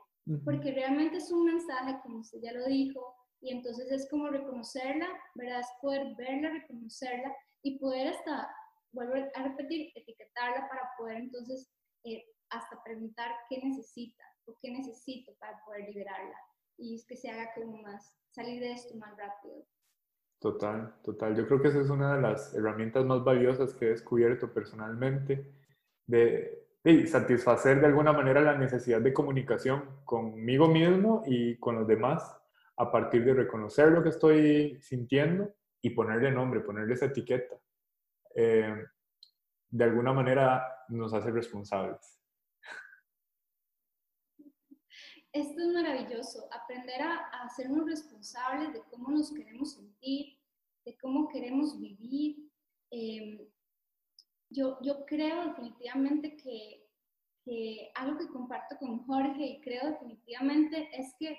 Porque 0.44 0.72
realmente 0.72 1.18
es 1.18 1.30
un 1.30 1.44
mensaje, 1.44 1.98
como 2.02 2.18
usted 2.18 2.40
ya 2.42 2.52
lo 2.52 2.66
dijo, 2.66 3.14
y 3.40 3.52
entonces 3.52 3.90
es 3.92 4.08
como 4.10 4.28
reconocerla, 4.28 5.08
¿verdad? 5.36 5.60
Es 5.60 5.68
poder 5.80 6.16
verla, 6.16 6.50
reconocerla 6.50 7.32
y 7.62 7.78
poder 7.78 8.08
hasta 8.08 8.48
vuelvo 8.92 9.14
a 9.34 9.42
repetir, 9.42 9.92
etiquetarla 9.94 10.68
para 10.68 10.90
poder 10.98 11.18
entonces 11.18 11.70
eh, 12.04 12.24
hasta 12.50 12.82
preguntar 12.82 13.30
qué 13.48 13.60
necesita 13.62 14.24
o 14.46 14.56
qué 14.60 14.70
necesito 14.72 15.32
para 15.38 15.62
poder 15.64 15.88
liberarla 15.88 16.36
y 16.78 16.94
es 16.94 17.06
que 17.06 17.16
se 17.16 17.30
haga 17.30 17.52
como 17.54 17.82
más, 17.82 18.16
salir 18.30 18.60
de 18.60 18.72
esto 18.72 18.96
más 18.96 19.16
rápido. 19.16 19.66
Total, 20.40 20.94
total. 21.02 21.34
Yo 21.34 21.46
creo 21.46 21.62
que 21.62 21.68
esa 21.68 21.80
es 21.80 21.88
una 21.88 22.16
de 22.16 22.22
las 22.22 22.54
herramientas 22.54 23.04
más 23.04 23.24
valiosas 23.24 23.72
que 23.74 23.86
he 23.86 23.90
descubierto 23.90 24.52
personalmente, 24.52 25.52
de, 26.06 26.65
de, 26.86 27.06
satisfacer 27.08 27.80
de 27.80 27.86
alguna 27.86 28.12
manera 28.12 28.40
la 28.40 28.56
necesidad 28.56 29.00
de 29.00 29.12
comunicación 29.12 30.02
conmigo 30.04 30.68
mismo 30.68 31.24
y 31.26 31.56
con 31.56 31.74
los 31.74 31.88
demás 31.88 32.22
a 32.76 32.92
partir 32.92 33.24
de 33.24 33.34
reconocer 33.34 33.88
lo 33.88 34.04
que 34.04 34.10
estoy 34.10 34.80
sintiendo 34.80 35.52
y 35.82 35.90
ponerle 35.90 36.30
nombre, 36.30 36.60
ponerle 36.60 36.94
esa 36.94 37.06
etiqueta. 37.06 37.56
Eh, 38.36 38.84
de 39.68 39.84
alguna 39.84 40.12
manera 40.12 40.84
nos 40.88 41.12
hace 41.12 41.32
responsables. 41.32 42.20
Esto 45.32 45.60
es 45.60 45.74
maravilloso, 45.74 46.48
aprender 46.52 47.02
a, 47.02 47.16
hacernos 47.44 47.84
responsables 47.86 48.72
de 48.72 48.82
cómo 48.90 49.10
nos 49.10 49.34
queremos 49.34 49.74
sentir, 49.74 50.38
de 50.84 50.96
cómo 50.98 51.28
queremos 51.28 51.80
vivir. 51.80 52.48
Eh, 52.92 53.50
yo, 54.50 54.78
yo 54.82 55.04
creo 55.06 55.44
definitivamente 55.46 56.36
que, 56.36 56.86
que 57.44 57.90
algo 57.94 58.18
que 58.18 58.28
comparto 58.28 58.76
con 58.78 59.04
Jorge 59.06 59.44
y 59.44 59.60
creo 59.60 59.90
definitivamente 59.90 60.88
es 60.92 61.14
que 61.18 61.36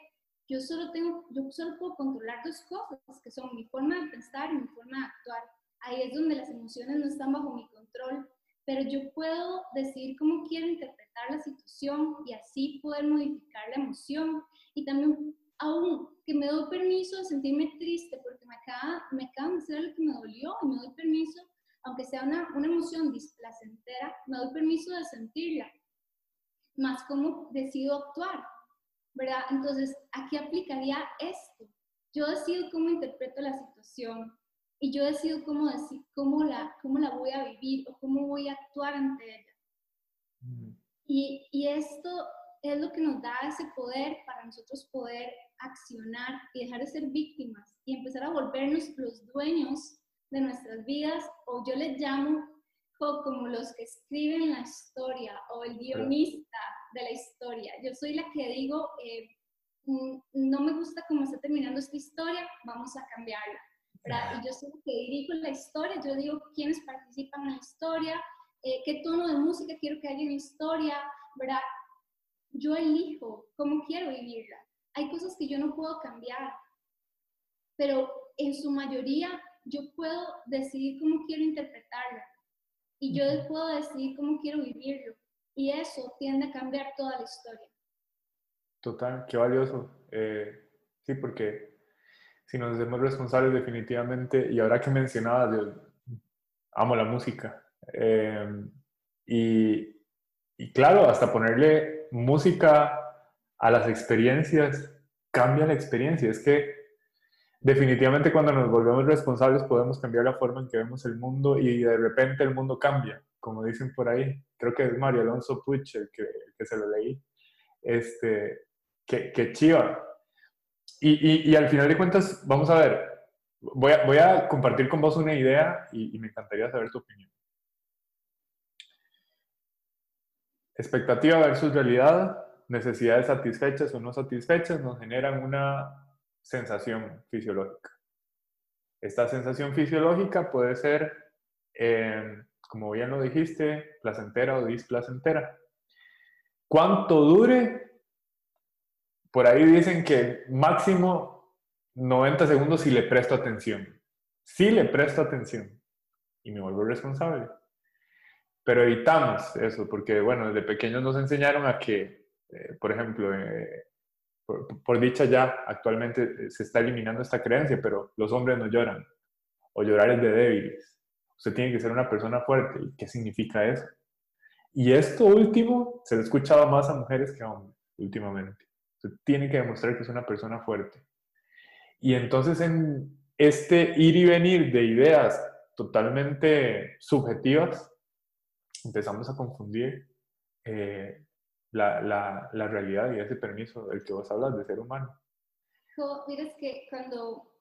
yo 0.49 0.61
solo 0.61 0.91
tengo, 0.91 1.25
yo 1.31 1.51
solo 1.51 1.77
puedo 1.77 1.95
controlar 1.95 2.39
dos 2.45 2.61
cosas, 2.69 3.21
que 3.21 3.31
son 3.31 3.53
mi 3.55 3.65
forma 3.65 3.95
de 3.99 4.11
pensar 4.11 4.51
y 4.51 4.59
mi 4.59 4.67
forma 4.69 4.99
de 4.99 5.05
actuar. 5.05 5.43
Ahí 5.81 6.01
es 6.03 6.13
donde 6.13 6.35
las 6.35 6.49
emociones 6.49 6.97
no 6.97 7.07
están 7.07 7.33
bajo 7.33 7.53
mi 7.53 7.67
control, 7.67 8.29
pero 8.65 8.89
yo 8.89 9.11
puedo 9.13 9.63
decidir 9.73 10.17
cómo 10.17 10.45
quiero 10.47 10.67
interpretar 10.67 11.31
la 11.31 11.41
situación 11.41 12.17
y 12.25 12.33
así 12.33 12.79
poder 12.81 13.07
modificar 13.07 13.69
la 13.69 13.83
emoción. 13.83 14.43
Y 14.73 14.85
también 14.85 15.35
aún 15.59 16.09
que 16.25 16.33
me 16.33 16.47
doy 16.47 16.69
permiso 16.69 17.17
de 17.17 17.25
sentirme 17.25 17.73
triste 17.77 18.19
porque 18.23 18.45
me 18.45 18.55
acaba, 18.55 19.03
me 19.11 19.25
acaba 19.25 19.51
de 19.51 19.57
hacer 19.57 19.83
lo 19.83 19.95
que 19.95 20.03
me 20.03 20.13
dolió 20.13 20.55
y 20.61 20.67
me 20.67 20.75
doy 20.77 20.91
permiso, 20.95 21.41
aunque 21.83 22.05
sea 22.05 22.23
una, 22.23 22.47
una 22.55 22.67
emoción 22.67 23.11
displacentera, 23.11 24.15
me 24.27 24.37
doy 24.37 24.53
permiso 24.53 24.91
de 24.91 25.05
sentirla, 25.05 25.71
más 26.75 27.03
cómo 27.07 27.49
decido 27.51 28.05
actuar, 28.05 28.43
¿verdad? 29.13 29.43
Entonces, 29.49 29.95
aquí 30.11 30.37
aplicaría 30.37 30.97
esto. 31.19 31.67
Yo 32.13 32.27
decido 32.27 32.69
cómo 32.71 32.89
interpreto 32.89 33.41
la 33.41 33.57
situación 33.57 34.37
y 34.79 34.91
yo 34.91 35.05
decido 35.05 35.43
cómo, 35.43 35.69
decir, 35.69 36.05
cómo, 36.13 36.43
la, 36.43 36.75
cómo 36.81 36.99
la 36.99 37.11
voy 37.11 37.31
a 37.31 37.45
vivir 37.45 37.85
o 37.89 37.97
cómo 37.99 38.27
voy 38.27 38.47
a 38.47 38.53
actuar 38.53 38.93
ante 38.93 39.25
ella. 39.25 39.53
Mm. 40.41 40.71
Y, 41.07 41.47
y 41.51 41.67
esto 41.67 42.09
es 42.61 42.79
lo 42.79 42.91
que 42.91 43.01
nos 43.01 43.21
da 43.21 43.35
ese 43.47 43.65
poder 43.75 44.17
para 44.25 44.45
nosotros 44.45 44.87
poder 44.91 45.31
accionar 45.59 46.41
y 46.53 46.65
dejar 46.65 46.81
de 46.81 46.87
ser 46.87 47.07
víctimas 47.07 47.75
y 47.85 47.97
empezar 47.97 48.23
a 48.23 48.29
volvernos 48.29 48.89
los 48.97 49.25
dueños 49.27 49.99
de 50.31 50.41
nuestras 50.41 50.85
vidas, 50.85 51.23
o 51.45 51.63
yo 51.65 51.75
les 51.75 51.99
llamo 51.99 52.57
como 52.97 53.47
los 53.47 53.73
que 53.75 53.83
escriben 53.83 54.51
la 54.51 54.61
historia 54.61 55.39
o 55.53 55.63
el 55.63 55.77
guionista 55.77 56.57
de 56.93 57.03
la 57.03 57.11
historia. 57.11 57.73
Yo 57.83 57.93
soy 57.93 58.15
la 58.15 58.23
que 58.33 58.49
digo, 58.49 58.89
eh, 59.03 59.29
mm, 59.85 60.19
no 60.33 60.61
me 60.61 60.73
gusta 60.73 61.03
cómo 61.07 61.23
está 61.23 61.39
terminando 61.39 61.79
esta 61.79 61.95
historia, 61.95 62.47
vamos 62.65 62.95
a 62.97 63.05
cambiarla. 63.15 63.59
Y 64.05 64.47
yo 64.47 64.53
soy 64.53 64.69
la 64.69 64.81
que 64.85 64.91
dirijo 64.91 65.33
la 65.33 65.49
historia, 65.49 66.01
yo 66.03 66.15
digo 66.15 66.41
quiénes 66.55 66.79
participan 66.85 67.41
en 67.43 67.51
la 67.51 67.57
historia, 67.57 68.23
eh, 68.63 68.81
qué 68.85 69.01
tono 69.03 69.27
de 69.27 69.37
música 69.37 69.77
quiero 69.79 69.99
que 70.01 70.07
haya 70.07 70.21
en 70.21 70.29
la 70.29 70.33
historia, 70.33 70.97
¿verdad? 71.35 71.59
Yo 72.51 72.75
elijo 72.75 73.47
cómo 73.57 73.83
quiero 73.85 74.09
vivirla. 74.09 74.57
Hay 74.93 75.09
cosas 75.11 75.35
que 75.37 75.47
yo 75.47 75.59
no 75.59 75.75
puedo 75.75 75.99
cambiar, 75.99 76.53
pero 77.75 78.09
en 78.37 78.55
su 78.55 78.71
mayoría 78.71 79.41
yo 79.69 79.81
puedo 79.95 80.21
decidir 80.45 80.99
cómo 80.99 81.25
quiero 81.25 81.43
interpretarla 81.43 82.23
y 82.99 83.17
yo 83.17 83.25
puedo 83.47 83.75
decidir 83.75 84.15
cómo 84.15 84.39
quiero 84.41 84.63
vivirlo. 84.63 85.15
Y 85.55 85.71
eso 85.71 86.15
tiende 86.19 86.47
a 86.47 86.51
cambiar 86.51 86.93
toda 86.95 87.17
la 87.17 87.23
historia. 87.23 87.67
Total, 88.81 89.25
qué 89.27 89.37
valioso. 89.37 90.05
Eh, 90.11 90.69
sí, 91.01 91.15
porque 91.15 91.77
si 92.45 92.57
nos 92.57 92.75
hacemos 92.75 92.99
responsables 92.99 93.53
definitivamente, 93.53 94.51
y 94.51 94.59
ahora 94.59 94.79
que 94.79 94.91
mencionabas, 94.91 95.57
yo 95.57 95.73
amo 96.73 96.95
la 96.95 97.05
música. 97.05 97.63
Eh, 97.91 98.65
y, 99.25 99.95
y 100.57 100.73
claro, 100.73 101.09
hasta 101.09 101.33
ponerle 101.33 102.07
música 102.11 102.99
a 103.57 103.71
las 103.71 103.89
experiencias 103.89 104.93
cambia 105.31 105.65
la 105.65 105.73
experiencia. 105.73 106.29
Es 106.29 106.43
que 106.43 106.76
definitivamente 107.59 108.31
cuando 108.31 108.51
nos 108.51 108.69
volvemos 108.69 109.05
responsables 109.05 109.63
podemos 109.63 109.99
cambiar 109.99 110.23
la 110.25 110.37
forma 110.37 110.61
en 110.61 110.67
que 110.67 110.77
vemos 110.77 111.05
el 111.05 111.17
mundo 111.17 111.57
y 111.57 111.83
de 111.83 111.97
repente 111.97 112.43
el 112.43 112.53
mundo 112.53 112.77
cambia, 112.79 113.23
como 113.39 113.63
dicen 113.63 113.93
por 113.93 114.09
ahí. 114.09 114.41
Creo 114.57 114.73
que 114.73 114.85
es 114.85 114.97
Mario 114.97 115.21
Alonso 115.21 115.63
Puig 115.63 115.83
el 115.95 116.09
que, 116.11 116.25
que 116.57 116.65
se 116.65 116.77
lo 116.77 116.89
leí. 116.89 117.21
Este, 117.81 118.67
que, 119.05 119.31
que 119.31 119.53
chiva. 119.53 120.03
Y, 120.99 121.11
y, 121.11 121.51
y, 121.51 121.55
al 121.55 121.69
final 121.69 121.87
de 121.87 121.97
cuentas, 121.97 122.45
vamos 122.45 122.69
a 122.69 122.79
ver, 122.79 123.09
voy 123.61 123.93
a, 123.93 124.05
voy 124.05 124.17
a 124.17 124.47
compartir 124.47 124.89
con 124.89 124.99
vos 124.99 125.15
una 125.15 125.33
idea 125.33 125.87
y, 125.91 126.15
y 126.15 126.19
me 126.19 126.27
encantaría 126.27 126.69
saber 126.69 126.89
tu 126.91 126.99
opinión. 126.99 127.31
Expectativa 130.75 131.39
versus 131.39 131.73
realidad, 131.73 132.45
necesidades 132.67 133.27
satisfechas 133.27 133.93
o 133.93 133.99
no 133.99 134.11
satisfechas 134.13 134.81
nos 134.81 134.99
generan 134.99 135.43
una 135.43 136.06
sensación 136.47 137.25
fisiológica. 137.29 137.91
Esta 139.01 139.27
sensación 139.27 139.75
fisiológica 139.75 140.49
puede 140.49 140.75
ser, 140.77 141.13
eh, 141.73 142.41
como 142.61 142.91
bien 142.91 143.09
lo 143.09 143.21
dijiste, 143.21 143.97
placentera 144.01 144.57
o 144.57 144.65
displacentera. 144.65 145.57
¿Cuánto 146.69 147.21
dure? 147.21 148.01
Por 149.29 149.45
ahí 149.45 149.65
dicen 149.65 150.05
que 150.05 150.45
máximo 150.49 151.53
90 151.95 152.47
segundos 152.47 152.81
si 152.81 152.91
le 152.91 153.03
presto 153.03 153.35
atención. 153.35 154.01
Si 154.41 154.71
le 154.71 154.85
presto 154.85 155.21
atención 155.21 155.81
y 156.43 156.51
me 156.51 156.61
vuelvo 156.61 156.85
responsable. 156.85 157.49
Pero 158.63 158.83
evitamos 158.83 159.53
eso, 159.57 159.87
porque 159.87 160.21
bueno, 160.21 160.47
desde 160.47 160.65
pequeños 160.65 161.03
nos 161.03 161.17
enseñaron 161.17 161.65
a 161.65 161.77
que, 161.77 162.29
eh, 162.49 162.77
por 162.79 162.93
ejemplo, 162.93 163.33
eh, 163.33 163.86
por, 164.47 164.99
dicha 164.99 165.25
ya 165.25 165.63
actualmente 165.67 166.23
eh, 166.23 166.49
se 166.49 166.63
está 166.63 166.79
eliminando 166.79 167.21
esta 167.21 167.43
creencia, 167.43 167.79
pero 167.81 168.13
los 168.15 168.31
hombres 168.31 168.57
no 168.57 168.67
lloran, 168.67 169.05
o 169.73 169.83
llorar 169.83 170.11
es 170.11 170.21
de 170.21 170.31
débiles. 170.31 170.97
Usted 171.37 171.53
tiene 171.53 171.71
que 171.71 171.79
ser 171.79 171.91
una 171.91 172.09
persona 172.09 172.41
fuerte. 172.41 172.79
¿Y 172.83 172.95
qué 172.95 173.07
significa 173.07 173.65
eso? 173.65 173.85
Y 174.73 174.93
esto 174.93 175.25
último 175.25 176.01
se 176.05 176.15
lo 176.15 176.21
he 176.21 176.23
escuchado 176.23 176.67
más 176.67 176.89
a 176.89 176.95
mujeres 176.95 177.31
que 177.31 177.43
a 177.43 177.51
hombres 177.51 177.77
últimamente. 177.97 178.65
Usted 178.95 179.17
tiene 179.23 179.49
que 179.49 179.57
demostrar 179.57 179.95
que 179.95 180.03
es 180.03 180.09
una 180.09 180.25
persona 180.25 180.61
fuerte. 180.61 181.03
Y 181.99 182.15
entonces 182.15 182.61
en 182.61 183.19
este 183.37 183.93
ir 183.97 184.15
y 184.15 184.25
venir 184.25 184.71
de 184.71 184.83
ideas 184.83 185.43
totalmente 185.75 186.95
subjetivas, 186.99 187.91
empezamos 188.83 189.29
a 189.29 189.35
confundir 189.35 190.07
eh, 190.63 191.26
la, 191.71 192.01
la, 192.01 192.49
la, 192.53 192.67
realidad 192.67 193.11
y 193.11 193.19
ese 193.19 193.35
permiso 193.35 193.85
del 193.87 194.03
que 194.03 194.13
vos 194.13 194.29
hablas 194.31 194.57
de 194.57 194.65
ser 194.65 194.79
humano. 194.79 195.09
Mira, 196.27 196.55
que 196.57 196.85
cuando, 196.89 197.51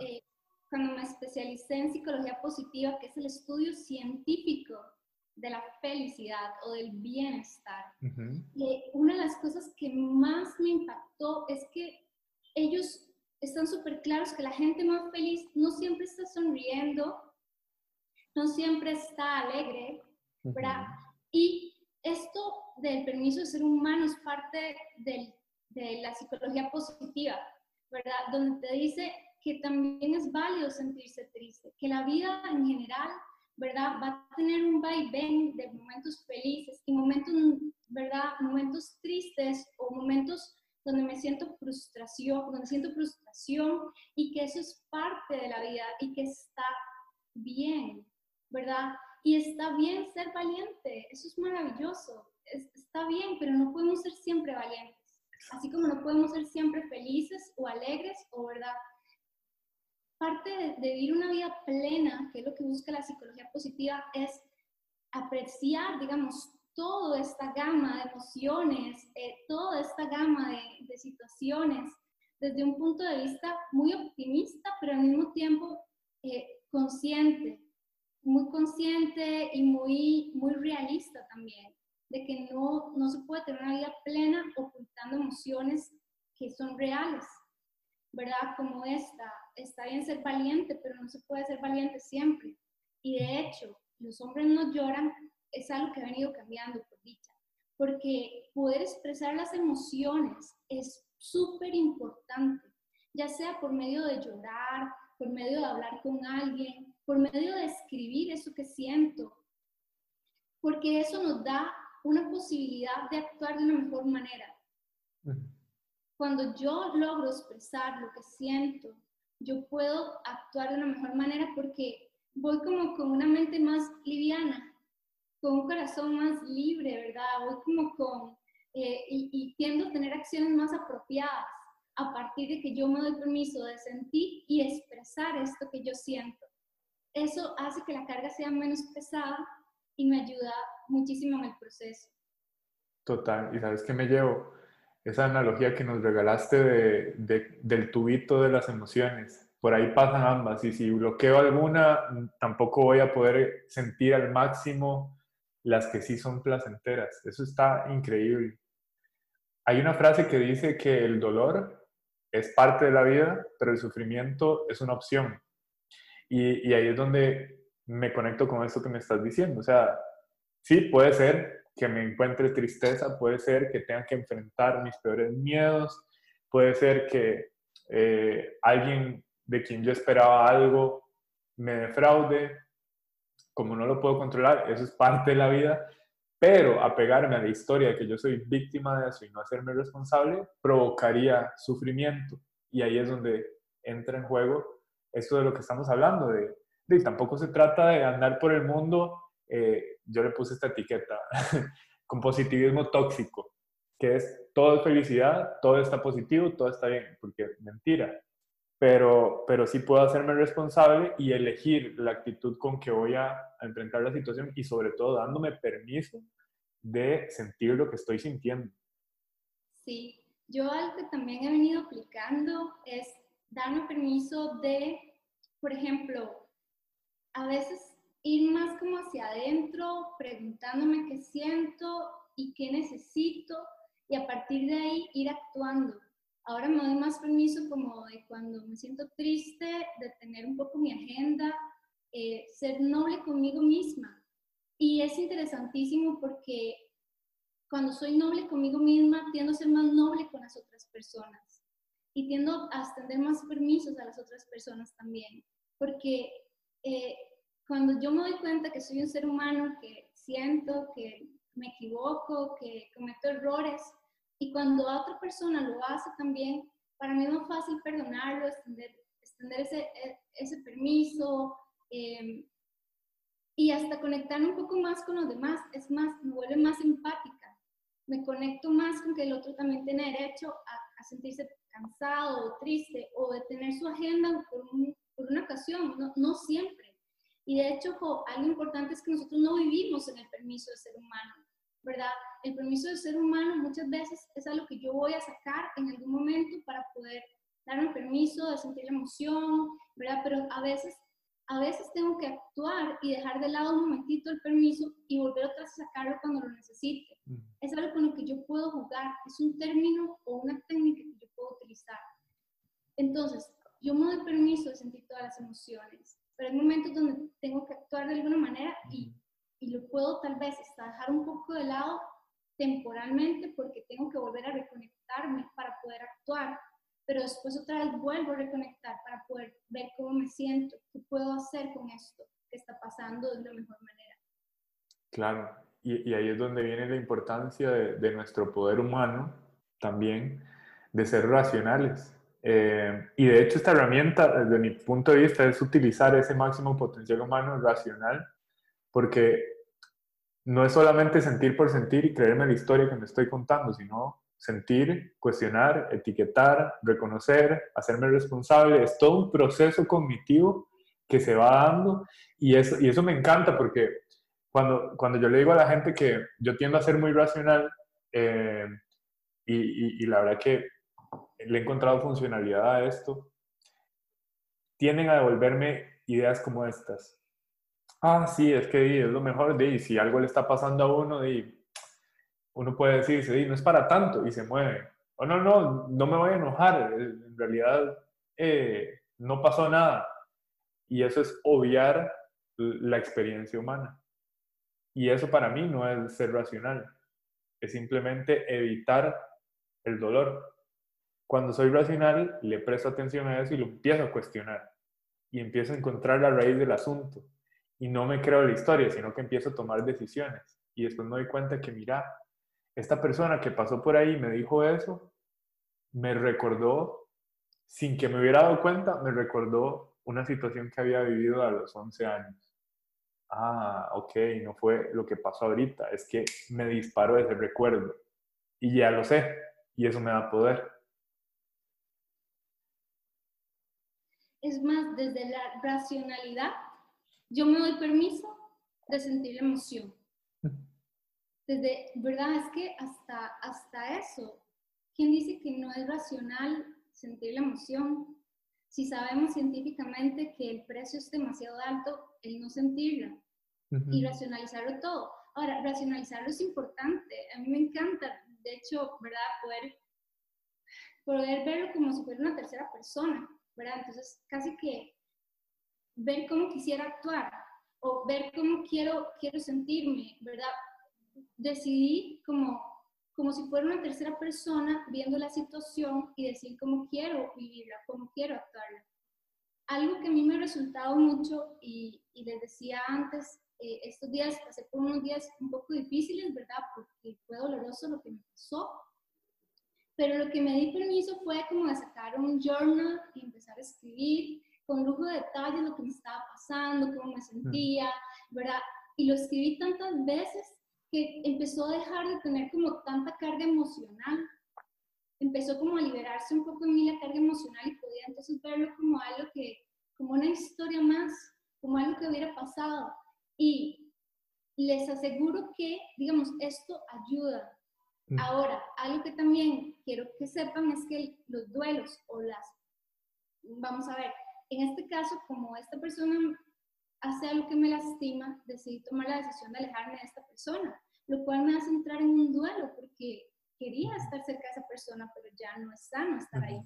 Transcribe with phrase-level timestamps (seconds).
[0.00, 0.20] eh,
[0.68, 4.78] cuando me especialicé en psicología positiva, que es el estudio científico
[5.36, 7.84] de la felicidad o del bienestar,
[8.92, 12.06] una de las cosas que más me impactó es que
[12.54, 13.08] ellos
[13.40, 17.22] están súper claros que la gente más feliz no siempre está sonriendo,
[18.34, 20.02] no siempre está alegre,
[20.42, 20.86] ¿verdad?
[21.30, 22.40] Y esto
[22.80, 27.38] del permiso de ser humano es parte de la psicología positiva,
[27.90, 28.12] ¿verdad?
[28.32, 33.08] Donde te dice que también es válido sentirse triste, que la vida en general,
[33.56, 34.00] ¿verdad?
[34.02, 37.34] Va a tener un vaivén de momentos felices y momentos,
[37.88, 38.34] ¿verdad?
[38.40, 44.86] Momentos tristes o momentos donde me siento frustración, donde siento frustración y que eso es
[44.90, 46.64] parte de la vida y que está
[47.34, 48.06] bien,
[48.50, 48.94] ¿verdad?
[49.22, 54.54] Y está bien ser valiente, eso es maravilloso, está bien, pero no podemos ser siempre
[54.54, 55.20] valientes,
[55.52, 58.74] así como no podemos ser siempre felices o alegres o verdad.
[60.18, 64.30] Parte de, vivir una vida plena, que es lo que busca la psicología positiva, es
[65.12, 71.92] apreciar, digamos, toda esta gama de emociones, eh, toda esta gama de, de situaciones
[72.40, 75.78] desde un punto de vista muy optimista, pero al mismo tiempo
[76.22, 77.60] eh, consciente,
[78.22, 81.74] muy consciente y muy, muy realista también,
[82.10, 85.92] de que no, no se puede tener una vida plena ocultando emociones
[86.36, 87.24] que son reales,
[88.12, 88.54] ¿verdad?
[88.56, 92.56] Como esta, está bien ser valiente, pero no se puede ser valiente siempre.
[93.02, 95.12] Y de hecho, los hombres no lloran,
[95.52, 97.30] es algo que ha venido cambiando, por dicha,
[97.76, 102.68] porque poder expresar las emociones es súper importante,
[103.14, 107.64] ya sea por medio de llorar, por medio de hablar con alguien, por medio de
[107.64, 109.34] escribir eso que siento,
[110.60, 111.72] porque eso nos da
[112.04, 114.56] una posibilidad de actuar de una mejor manera.
[116.16, 118.94] Cuando yo logro expresar lo que siento,
[119.40, 124.74] yo puedo actuar de una mejor manera porque voy como con una mente más liviana,
[125.40, 127.46] con un corazón más libre, ¿verdad?
[127.46, 128.36] Voy como con,
[128.74, 131.46] eh, y, y tiendo a tener acciones más apropiadas
[131.96, 135.94] a partir de que yo me doy permiso de sentir y expresar esto que yo
[135.94, 136.46] siento.
[137.12, 139.38] Eso hace que la carga sea menos pesada
[139.96, 140.52] y me ayuda
[140.88, 142.08] muchísimo en el proceso.
[143.04, 144.52] Total, y sabes que me llevo
[145.04, 149.48] esa analogía que nos regalaste de, del tubito de las emociones.
[149.60, 152.00] Por ahí pasan ambas y si bloqueo alguna,
[152.38, 155.18] tampoco voy a poder sentir al máximo
[155.64, 157.20] las que sí son placenteras.
[157.24, 158.58] Eso está increíble.
[159.64, 161.86] Hay una frase que dice que el dolor
[162.32, 165.40] es parte de la vida, pero el sufrimiento es una opción.
[166.28, 169.60] Y, ahí es donde me conecto con esto que me estás diciendo.
[169.60, 169.98] O sea,
[170.68, 175.32] sí, puede ser que me encuentre tristeza, puede ser que tenga que enfrentar mis peores
[175.32, 175.98] miedos,
[176.50, 177.52] puede ser que
[177.88, 181.08] eh, alguien de quien yo esperaba algo
[181.56, 182.54] me defraude,
[183.54, 185.86] como no lo puedo controlar, eso es parte de la vida,
[186.38, 189.72] pero apegarme a la historia de que yo soy víctima de eso y no hacerme
[189.72, 192.38] responsable provocaría sufrimiento.
[192.70, 193.46] Y ahí es donde
[193.82, 196.54] entra en juego esto de lo que estamos hablando, de,
[196.86, 201.18] de tampoco se trata de andar por el mundo, eh, yo le puse esta etiqueta,
[202.06, 203.52] con positivismo tóxico,
[203.98, 208.20] que es todo es felicidad, todo está positivo, todo está bien, porque mentira.
[208.80, 213.66] Pero, pero sí puedo hacerme responsable y elegir la actitud con que voy a, a
[213.66, 216.22] enfrentar la situación y sobre todo dándome permiso
[216.80, 218.72] de sentir lo que estoy sintiendo.
[219.84, 223.08] Sí, yo algo que también he venido aplicando es
[223.50, 224.98] darme permiso de,
[225.60, 226.48] por ejemplo,
[227.34, 227.87] a veces
[228.28, 233.56] ir más como hacia adentro, preguntándome qué siento y qué necesito
[234.08, 235.98] y a partir de ahí ir actuando.
[236.44, 239.66] Ahora me doy más permiso como de cuando me siento triste,
[240.00, 241.54] de tener un poco mi agenda,
[242.12, 244.22] eh, ser noble conmigo misma.
[244.78, 246.76] Y es interesantísimo porque
[247.68, 251.64] cuando soy noble conmigo misma, tiendo a ser más noble con las otras personas
[252.14, 255.44] y tiendo a extender más permisos a las otras personas también.
[255.78, 256.30] Porque
[256.82, 257.14] eh,
[257.68, 262.56] cuando yo me doy cuenta que soy un ser humano, que siento, que me equivoco,
[262.58, 263.82] que cometo errores,
[264.40, 268.90] y cuando otra persona lo hace también, para mí es más fácil perdonarlo, extender,
[269.72, 271.56] e, ese permiso,
[271.90, 272.44] eh,
[273.56, 277.58] y hasta conectarme un poco más con los demás, es más, me vuelve más empática,
[278.06, 283.08] me conecto más con que el otro también tiene derecho a, sentirse cansado o triste
[283.16, 284.64] o de tener su agenda por,
[285.30, 286.87] una ocasión, no, siempre.
[287.48, 290.94] Y de hecho, algo importante es que nosotros no vivimos en el permiso de ser
[290.96, 291.34] humano,
[291.82, 292.10] ¿verdad?
[292.42, 295.88] El permiso de ser humano muchas veces es algo que yo voy a sacar en
[295.88, 297.22] algún momento para poder
[297.64, 300.20] darme permiso de sentir la emoción, ¿verdad?
[300.24, 300.94] Pero a veces
[301.46, 305.46] a veces tengo que actuar y dejar de lado un momentito el permiso y volver
[305.46, 307.16] otra vez a sacarlo cuando lo necesite.
[307.62, 311.26] Es algo con lo que yo puedo jugar, es un término o una técnica que
[311.26, 311.98] yo puedo utilizar.
[312.98, 317.66] Entonces, yo me doy permiso de sentir todas las emociones, pero hay momentos donde tengo
[317.66, 319.12] que actuar de alguna manera y,
[319.60, 322.00] y lo puedo tal vez hasta dejar un poco de lado
[322.56, 326.58] temporalmente porque tengo que volver a reconectarme para poder actuar
[327.08, 331.32] pero después otra vez vuelvo a reconectar para poder ver cómo me siento, qué puedo
[331.32, 334.14] hacer con esto que está pasando de la mejor manera.
[335.10, 339.32] Claro, y, ahí es donde viene la importancia de, nuestro poder humano
[339.80, 340.44] también,
[340.92, 342.14] de ser racionales.
[342.42, 346.76] Eh, y de hecho esta herramienta, desde mi punto de vista, es utilizar ese máximo
[346.76, 348.26] potencial humano racional,
[348.90, 349.42] porque
[350.44, 354.22] no es solamente sentir por sentir y creerme la historia que me estoy contando, sino
[354.36, 358.82] sentir, cuestionar, etiquetar, reconocer, hacerme responsable.
[358.82, 360.68] Es todo un proceso cognitivo
[361.08, 362.06] que se va dando
[362.38, 363.90] y eso, y eso me encanta porque
[364.50, 367.70] cuando, cuando yo le digo a la gente que yo tiendo a ser muy racional
[368.12, 368.66] eh,
[369.44, 370.66] y, y, la verdad que
[371.38, 373.30] le he encontrado funcionalidad a esto,
[374.76, 377.18] tienden a devolverme ideas como estas.
[378.00, 381.26] Ah, sí, es que es lo mejor de si algo le está pasando a uno,
[381.26, 381.58] y
[382.54, 384.88] uno puede decir, no es para tanto y se mueve.
[385.16, 387.98] O no, no, no me voy a enojar, en realidad
[388.36, 390.08] eh, no pasó nada.
[390.88, 392.12] Y eso es obviar
[392.56, 394.00] la experiencia humana.
[394.94, 396.84] Y eso para mí no es ser racional,
[397.60, 399.16] es simplemente evitar
[399.84, 400.57] el dolor.
[401.28, 404.72] Cuando soy racional, le presto atención a eso y lo empiezo a cuestionar.
[405.30, 407.22] Y empiezo a encontrar la raíz del asunto.
[407.78, 410.58] Y no me creo la historia, sino que empiezo a tomar decisiones.
[410.74, 412.02] Y después me doy cuenta que, mira,
[412.74, 415.12] esta persona que pasó por ahí me dijo eso,
[415.92, 417.10] me recordó,
[417.66, 421.76] sin que me hubiera dado cuenta, me recordó una situación que había vivido a los
[421.76, 422.50] 11 años.
[423.28, 427.94] Ah, ok, no fue lo que pasó ahorita, es que me disparó ese recuerdo.
[428.60, 429.36] y ya lo sé
[429.76, 430.77] y eso me da poder.
[434.40, 436.52] Es más, desde la racionalidad,
[437.30, 438.36] yo me doy permiso
[438.88, 439.94] de sentir la emoción.
[441.46, 442.36] Desde, ¿verdad?
[442.36, 444.38] Es que hasta, hasta eso,
[444.94, 448.16] ¿quién dice que no es racional sentir la emoción?
[448.68, 453.16] Si sabemos científicamente que el precio es demasiado alto, el no sentirla
[453.90, 455.10] y racionalizarlo todo.
[455.34, 457.14] Ahora, racionalizarlo es importante.
[457.34, 459.18] A mí me encanta, de hecho, ¿verdad?
[459.42, 459.78] Poder,
[461.04, 463.78] poder verlo como si fuera una tercera persona, ¿verdad?
[463.78, 464.94] Entonces, casi que
[465.96, 467.32] ver cómo quisiera actuar
[467.80, 470.46] o ver cómo quiero, quiero sentirme, ¿verdad?
[471.36, 472.62] Decidí como,
[473.14, 478.10] como si fuera una tercera persona viendo la situación y decir cómo quiero vivirla, cómo
[478.14, 478.84] quiero actuarla.
[479.66, 484.10] Algo que a mí me ha resultado mucho y, y les decía antes, eh, estos
[484.10, 486.58] días pasé por unos días un poco difíciles, ¿verdad?
[486.74, 488.70] Porque fue doloroso lo que me pasó.
[489.98, 493.62] Pero lo que me di permiso fue como de sacar un journal y empezar a
[493.62, 497.90] escribir con lujo de detalles lo que me estaba pasando, cómo me sentía,
[498.30, 498.60] ¿verdad?
[498.96, 500.56] Y lo escribí tantas veces
[500.92, 504.24] que empezó a dejar de tener como tanta carga emocional.
[505.18, 508.68] Empezó como a liberarse un poco de mí la carga emocional y podía entonces verlo
[508.76, 511.12] como algo que, como una historia más,
[511.60, 512.92] como algo que hubiera pasado.
[513.36, 513.90] Y
[514.56, 517.57] les aseguro que, digamos, esto ayuda.
[518.18, 522.46] Ahora, algo que también quiero que sepan es que los duelos o las,
[523.42, 524.12] vamos a ver,
[524.50, 526.16] en este caso, como esta persona
[527.00, 531.24] hace algo que me lastima, decidí tomar la decisión de alejarme de esta persona, lo
[531.24, 533.26] cual me hace entrar en un duelo porque
[533.58, 536.60] quería estar cerca de esa persona, pero ya no está, no estar ahí.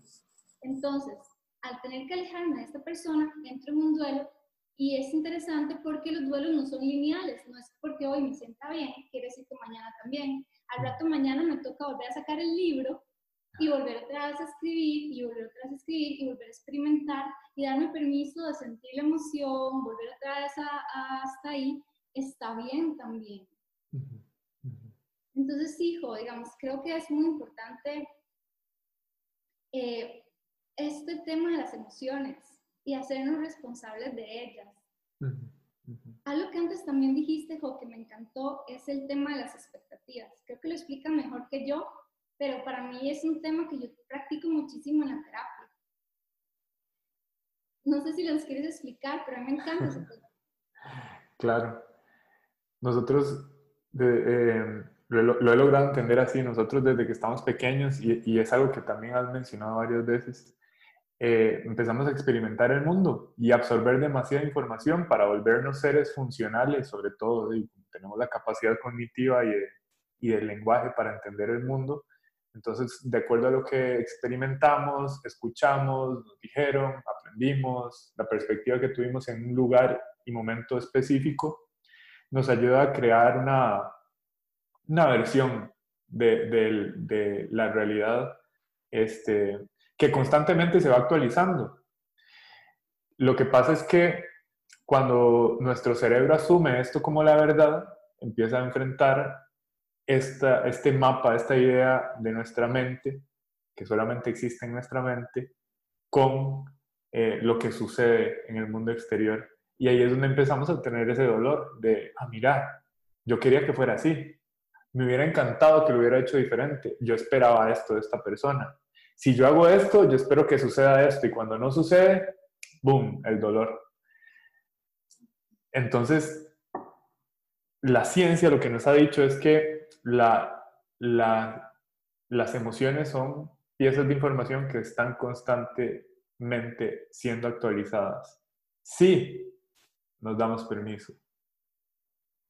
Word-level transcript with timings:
Entonces, 0.61 1.19
al 1.63 1.81
tener 1.81 2.07
que 2.07 2.15
alejarme 2.15 2.59
de 2.59 2.65
esta 2.65 2.83
persona, 2.83 3.33
entro 3.45 3.73
en 3.73 3.79
un 3.79 3.95
duelo 3.95 4.31
y 4.77 4.97
es 4.97 5.13
interesante 5.13 5.77
porque 5.83 6.13
los 6.13 6.29
duelos 6.29 6.55
no 6.55 6.67
son 6.67 6.81
lineales, 6.81 7.47
no 7.49 7.59
es 7.59 7.73
porque 7.81 8.07
hoy 8.07 8.23
me 8.23 8.35
sienta 8.35 8.71
bien, 8.71 8.91
quiere 9.11 9.27
decir 9.27 9.47
que 9.49 9.55
mañana 9.57 9.95
también. 10.03 10.47
Al 10.77 10.85
rato 10.85 11.07
mañana 11.07 11.43
me 11.43 11.59
toca 11.59 11.87
volver 11.87 12.09
a 12.09 12.15
sacar 12.15 12.39
el 12.39 12.57
libro 12.57 13.05
y 13.59 13.69
volver 13.69 14.05
otra 14.05 14.29
vez 14.29 14.41
a 14.41 14.45
escribir 14.45 15.13
y 15.13 15.25
volver 15.25 15.47
otra 15.47 15.61
vez 15.65 15.73
a 15.73 15.77
escribir 15.77 16.21
y 16.21 16.27
volver 16.27 16.47
a 16.47 16.51
experimentar 16.51 17.27
y 17.55 17.67
darme 17.67 17.89
permiso 17.89 18.47
de 18.47 18.55
sentir 18.55 18.91
la 18.95 19.03
emoción, 19.03 19.85
volver 19.85 20.09
otra 20.17 20.41
vez 20.41 20.53
hasta 20.57 21.51
ahí, 21.51 21.83
está 22.15 22.55
bien 22.55 22.97
también. 22.97 23.47
Entonces, 25.35 25.79
hijo, 25.81 26.15
digamos, 26.17 26.49
creo 26.59 26.83
que 26.83 26.97
es 26.97 27.11
muy 27.11 27.27
importante 27.27 28.09
eh, 29.73 30.25
este 30.77 31.17
tema 31.19 31.51
de 31.51 31.59
las 31.59 31.75
emociones 31.75 32.39
y 32.85 32.95
hacernos 32.95 33.39
responsables 33.39 34.15
de 34.15 34.45
ellas. 34.45 34.69
Algo 36.25 36.51
que 36.51 36.59
antes 36.59 36.85
también 36.85 37.15
dijiste, 37.15 37.59
Jo, 37.59 37.79
que 37.81 37.87
me 37.87 37.97
encantó, 37.97 38.65
es 38.69 38.89
el 38.89 39.09
tema 39.09 39.35
de 39.35 39.41
las 39.41 39.55
expectativas. 39.55 40.31
Creo 40.47 40.61
que 40.61 40.69
lo 40.69 40.75
explica 40.75 41.11
mejor 41.11 41.49
que 41.49 41.67
yo, 41.67 41.89
pero 42.39 42.65
para 42.65 42.85
mí 42.85 43.11
es 43.11 43.25
un 43.25 43.43
tema 43.43 43.69
que 43.69 43.79
yo 43.79 43.89
practico 44.09 44.49
muchísimo 44.49 45.03
en 45.03 45.17
la 45.17 45.25
terapia. 45.25 45.71
No 47.85 48.01
sé 48.01 48.13
si 48.13 48.23
los 48.23 48.45
quieres 48.45 48.67
explicar, 48.67 49.23
pero 49.27 49.39
a 49.39 49.41
mí 49.41 49.53
me 49.53 49.61
encanta 49.61 49.87
ese 49.87 50.01
tema. 50.11 50.29
Claro. 51.39 51.85
Nosotros 52.81 53.51
eh, 53.99 54.85
lo, 55.09 55.53
he 55.53 55.57
logrado 55.57 55.89
entender 55.89 56.21
así, 56.21 56.41
nosotros 56.43 56.85
desde 56.85 57.05
que 57.05 57.13
estamos 57.13 57.43
pequeños, 57.43 58.01
y, 58.01 58.23
y 58.25 58.39
es 58.39 58.53
algo 58.53 58.71
que 58.71 58.81
también 58.81 59.15
has 59.15 59.33
mencionado 59.33 59.77
varias 59.77 60.07
veces, 60.07 60.57
eh, 61.25 61.63
empezamos 61.65 62.09
a 62.09 62.11
experimentar 62.11 62.73
el 62.73 62.85
mundo 62.85 63.33
y 63.37 63.53
absorber 63.53 64.01
demasiada 64.01 64.45
información 64.45 65.07
para 65.07 65.27
volvernos 65.27 65.81
seres 65.81 66.13
funcionales, 66.17 66.89
sobre 66.89 67.13
todo, 67.17 67.51
tenemos 67.93 68.19
la 68.19 68.27
capacidad 68.27 68.77
cognitiva 68.83 69.45
y, 69.45 69.53
y 70.19 70.31
del 70.31 70.49
lenguaje 70.49 70.91
para 70.97 71.15
entender 71.15 71.51
el 71.51 71.63
mundo, 71.63 72.07
entonces, 72.55 72.99
de 73.09 73.19
acuerdo 73.19 73.47
a 73.47 73.53
lo 73.53 73.65
que 73.65 73.99
experimentamos, 73.99 75.25
escuchamos, 75.25 76.25
nos 76.25 76.41
dijeron, 76.41 76.95
aprendimos, 77.07 78.13
la 78.17 78.27
perspectiva 78.27 78.81
que 78.81 78.89
tuvimos 78.89 79.29
en 79.29 79.47
un 79.47 79.55
lugar 79.55 80.03
y 80.25 80.33
momento 80.33 80.77
específico, 80.77 81.69
nos 82.33 82.49
ayuda 82.49 82.83
a 82.83 82.93
crear 82.93 83.39
una, 83.39 83.83
una 84.89 85.07
versión 85.07 85.73
de, 86.09 86.51
de, 86.51 86.93
de 86.97 87.49
la 87.53 87.73
realidad 87.73 88.37
este, 88.91 89.59
que 90.03 90.11
constantemente 90.11 90.81
se 90.81 90.89
va 90.89 90.97
actualizando. 90.97 91.79
Lo 93.19 93.37
que 93.37 93.45
pasa 93.45 93.73
es 93.73 93.85
que 93.85 94.25
cuando 94.85 95.59
nuestro 95.61 95.95
cerebro 95.95 96.35
asume 96.35 96.81
esto 96.81 97.01
como 97.01 97.23
la 97.23 97.37
verdad, 97.37 97.85
empieza 98.19 98.59
a 98.59 98.65
enfrentar 98.65 99.47
esta, 100.05 100.67
este 100.67 100.91
mapa, 100.91 101.37
esta 101.37 101.57
idea 101.57 102.15
de 102.19 102.33
nuestra 102.33 102.67
mente, 102.67 103.23
que 103.77 103.87
solamente 103.87 104.31
existe 104.31 104.67
en 104.67 104.73
nuestra 104.73 105.03
mente, 105.03 105.53
con 106.11 106.65
eh, 107.13 107.39
lo 107.41 107.57
que 107.57 107.71
sucede 107.71 108.41
en 108.49 108.57
el 108.57 108.67
mundo 108.67 108.91
exterior. 108.91 109.49
Y 109.79 109.87
ahí 109.87 110.03
es 110.03 110.11
donde 110.11 110.27
empezamos 110.27 110.69
a 110.69 110.83
tener 110.83 111.09
ese 111.11 111.27
dolor 111.27 111.79
de, 111.79 112.11
ah, 112.17 112.27
mira, 112.27 112.85
yo 113.25 113.39
quería 113.39 113.65
que 113.65 113.73
fuera 113.73 113.93
así. 113.93 114.37
Me 114.95 115.05
hubiera 115.05 115.25
encantado 115.25 115.87
que 115.87 115.93
lo 115.93 116.01
hubiera 116.01 116.19
hecho 116.19 116.39
diferente. 116.39 116.97
Yo 116.99 117.15
esperaba 117.15 117.71
esto 117.71 117.95
de 117.95 118.01
esta 118.01 118.21
persona. 118.21 118.77
Si 119.17 119.35
yo 119.35 119.47
hago 119.47 119.69
esto, 119.69 120.09
yo 120.09 120.17
espero 120.17 120.47
que 120.47 120.59
suceda 120.59 121.07
esto. 121.07 121.27
Y 121.27 121.31
cuando 121.31 121.59
no 121.59 121.71
sucede, 121.71 122.37
¡boom!, 122.83 123.23
el 123.25 123.41
dolor. 123.41 123.81
Entonces, 125.73 126.55
la 127.83 128.05
ciencia 128.05 128.51
lo 128.51 128.61
que 128.61 128.71
nos 128.71 128.87
ha 128.87 128.93
dicho 128.93 129.23
es 129.23 129.37
que 129.37 129.89
la, 130.03 130.65
las 130.99 132.55
emociones 132.55 133.09
son 133.09 133.51
piezas 133.77 134.07
de 134.07 134.15
información 134.15 134.69
que 134.69 134.79
están 134.79 135.15
constantemente 135.15 137.09
siendo 137.11 137.49
actualizadas. 137.49 138.41
Sí, 138.83 139.53
nos 140.21 140.39
damos 140.39 140.65
permiso. 140.65 141.15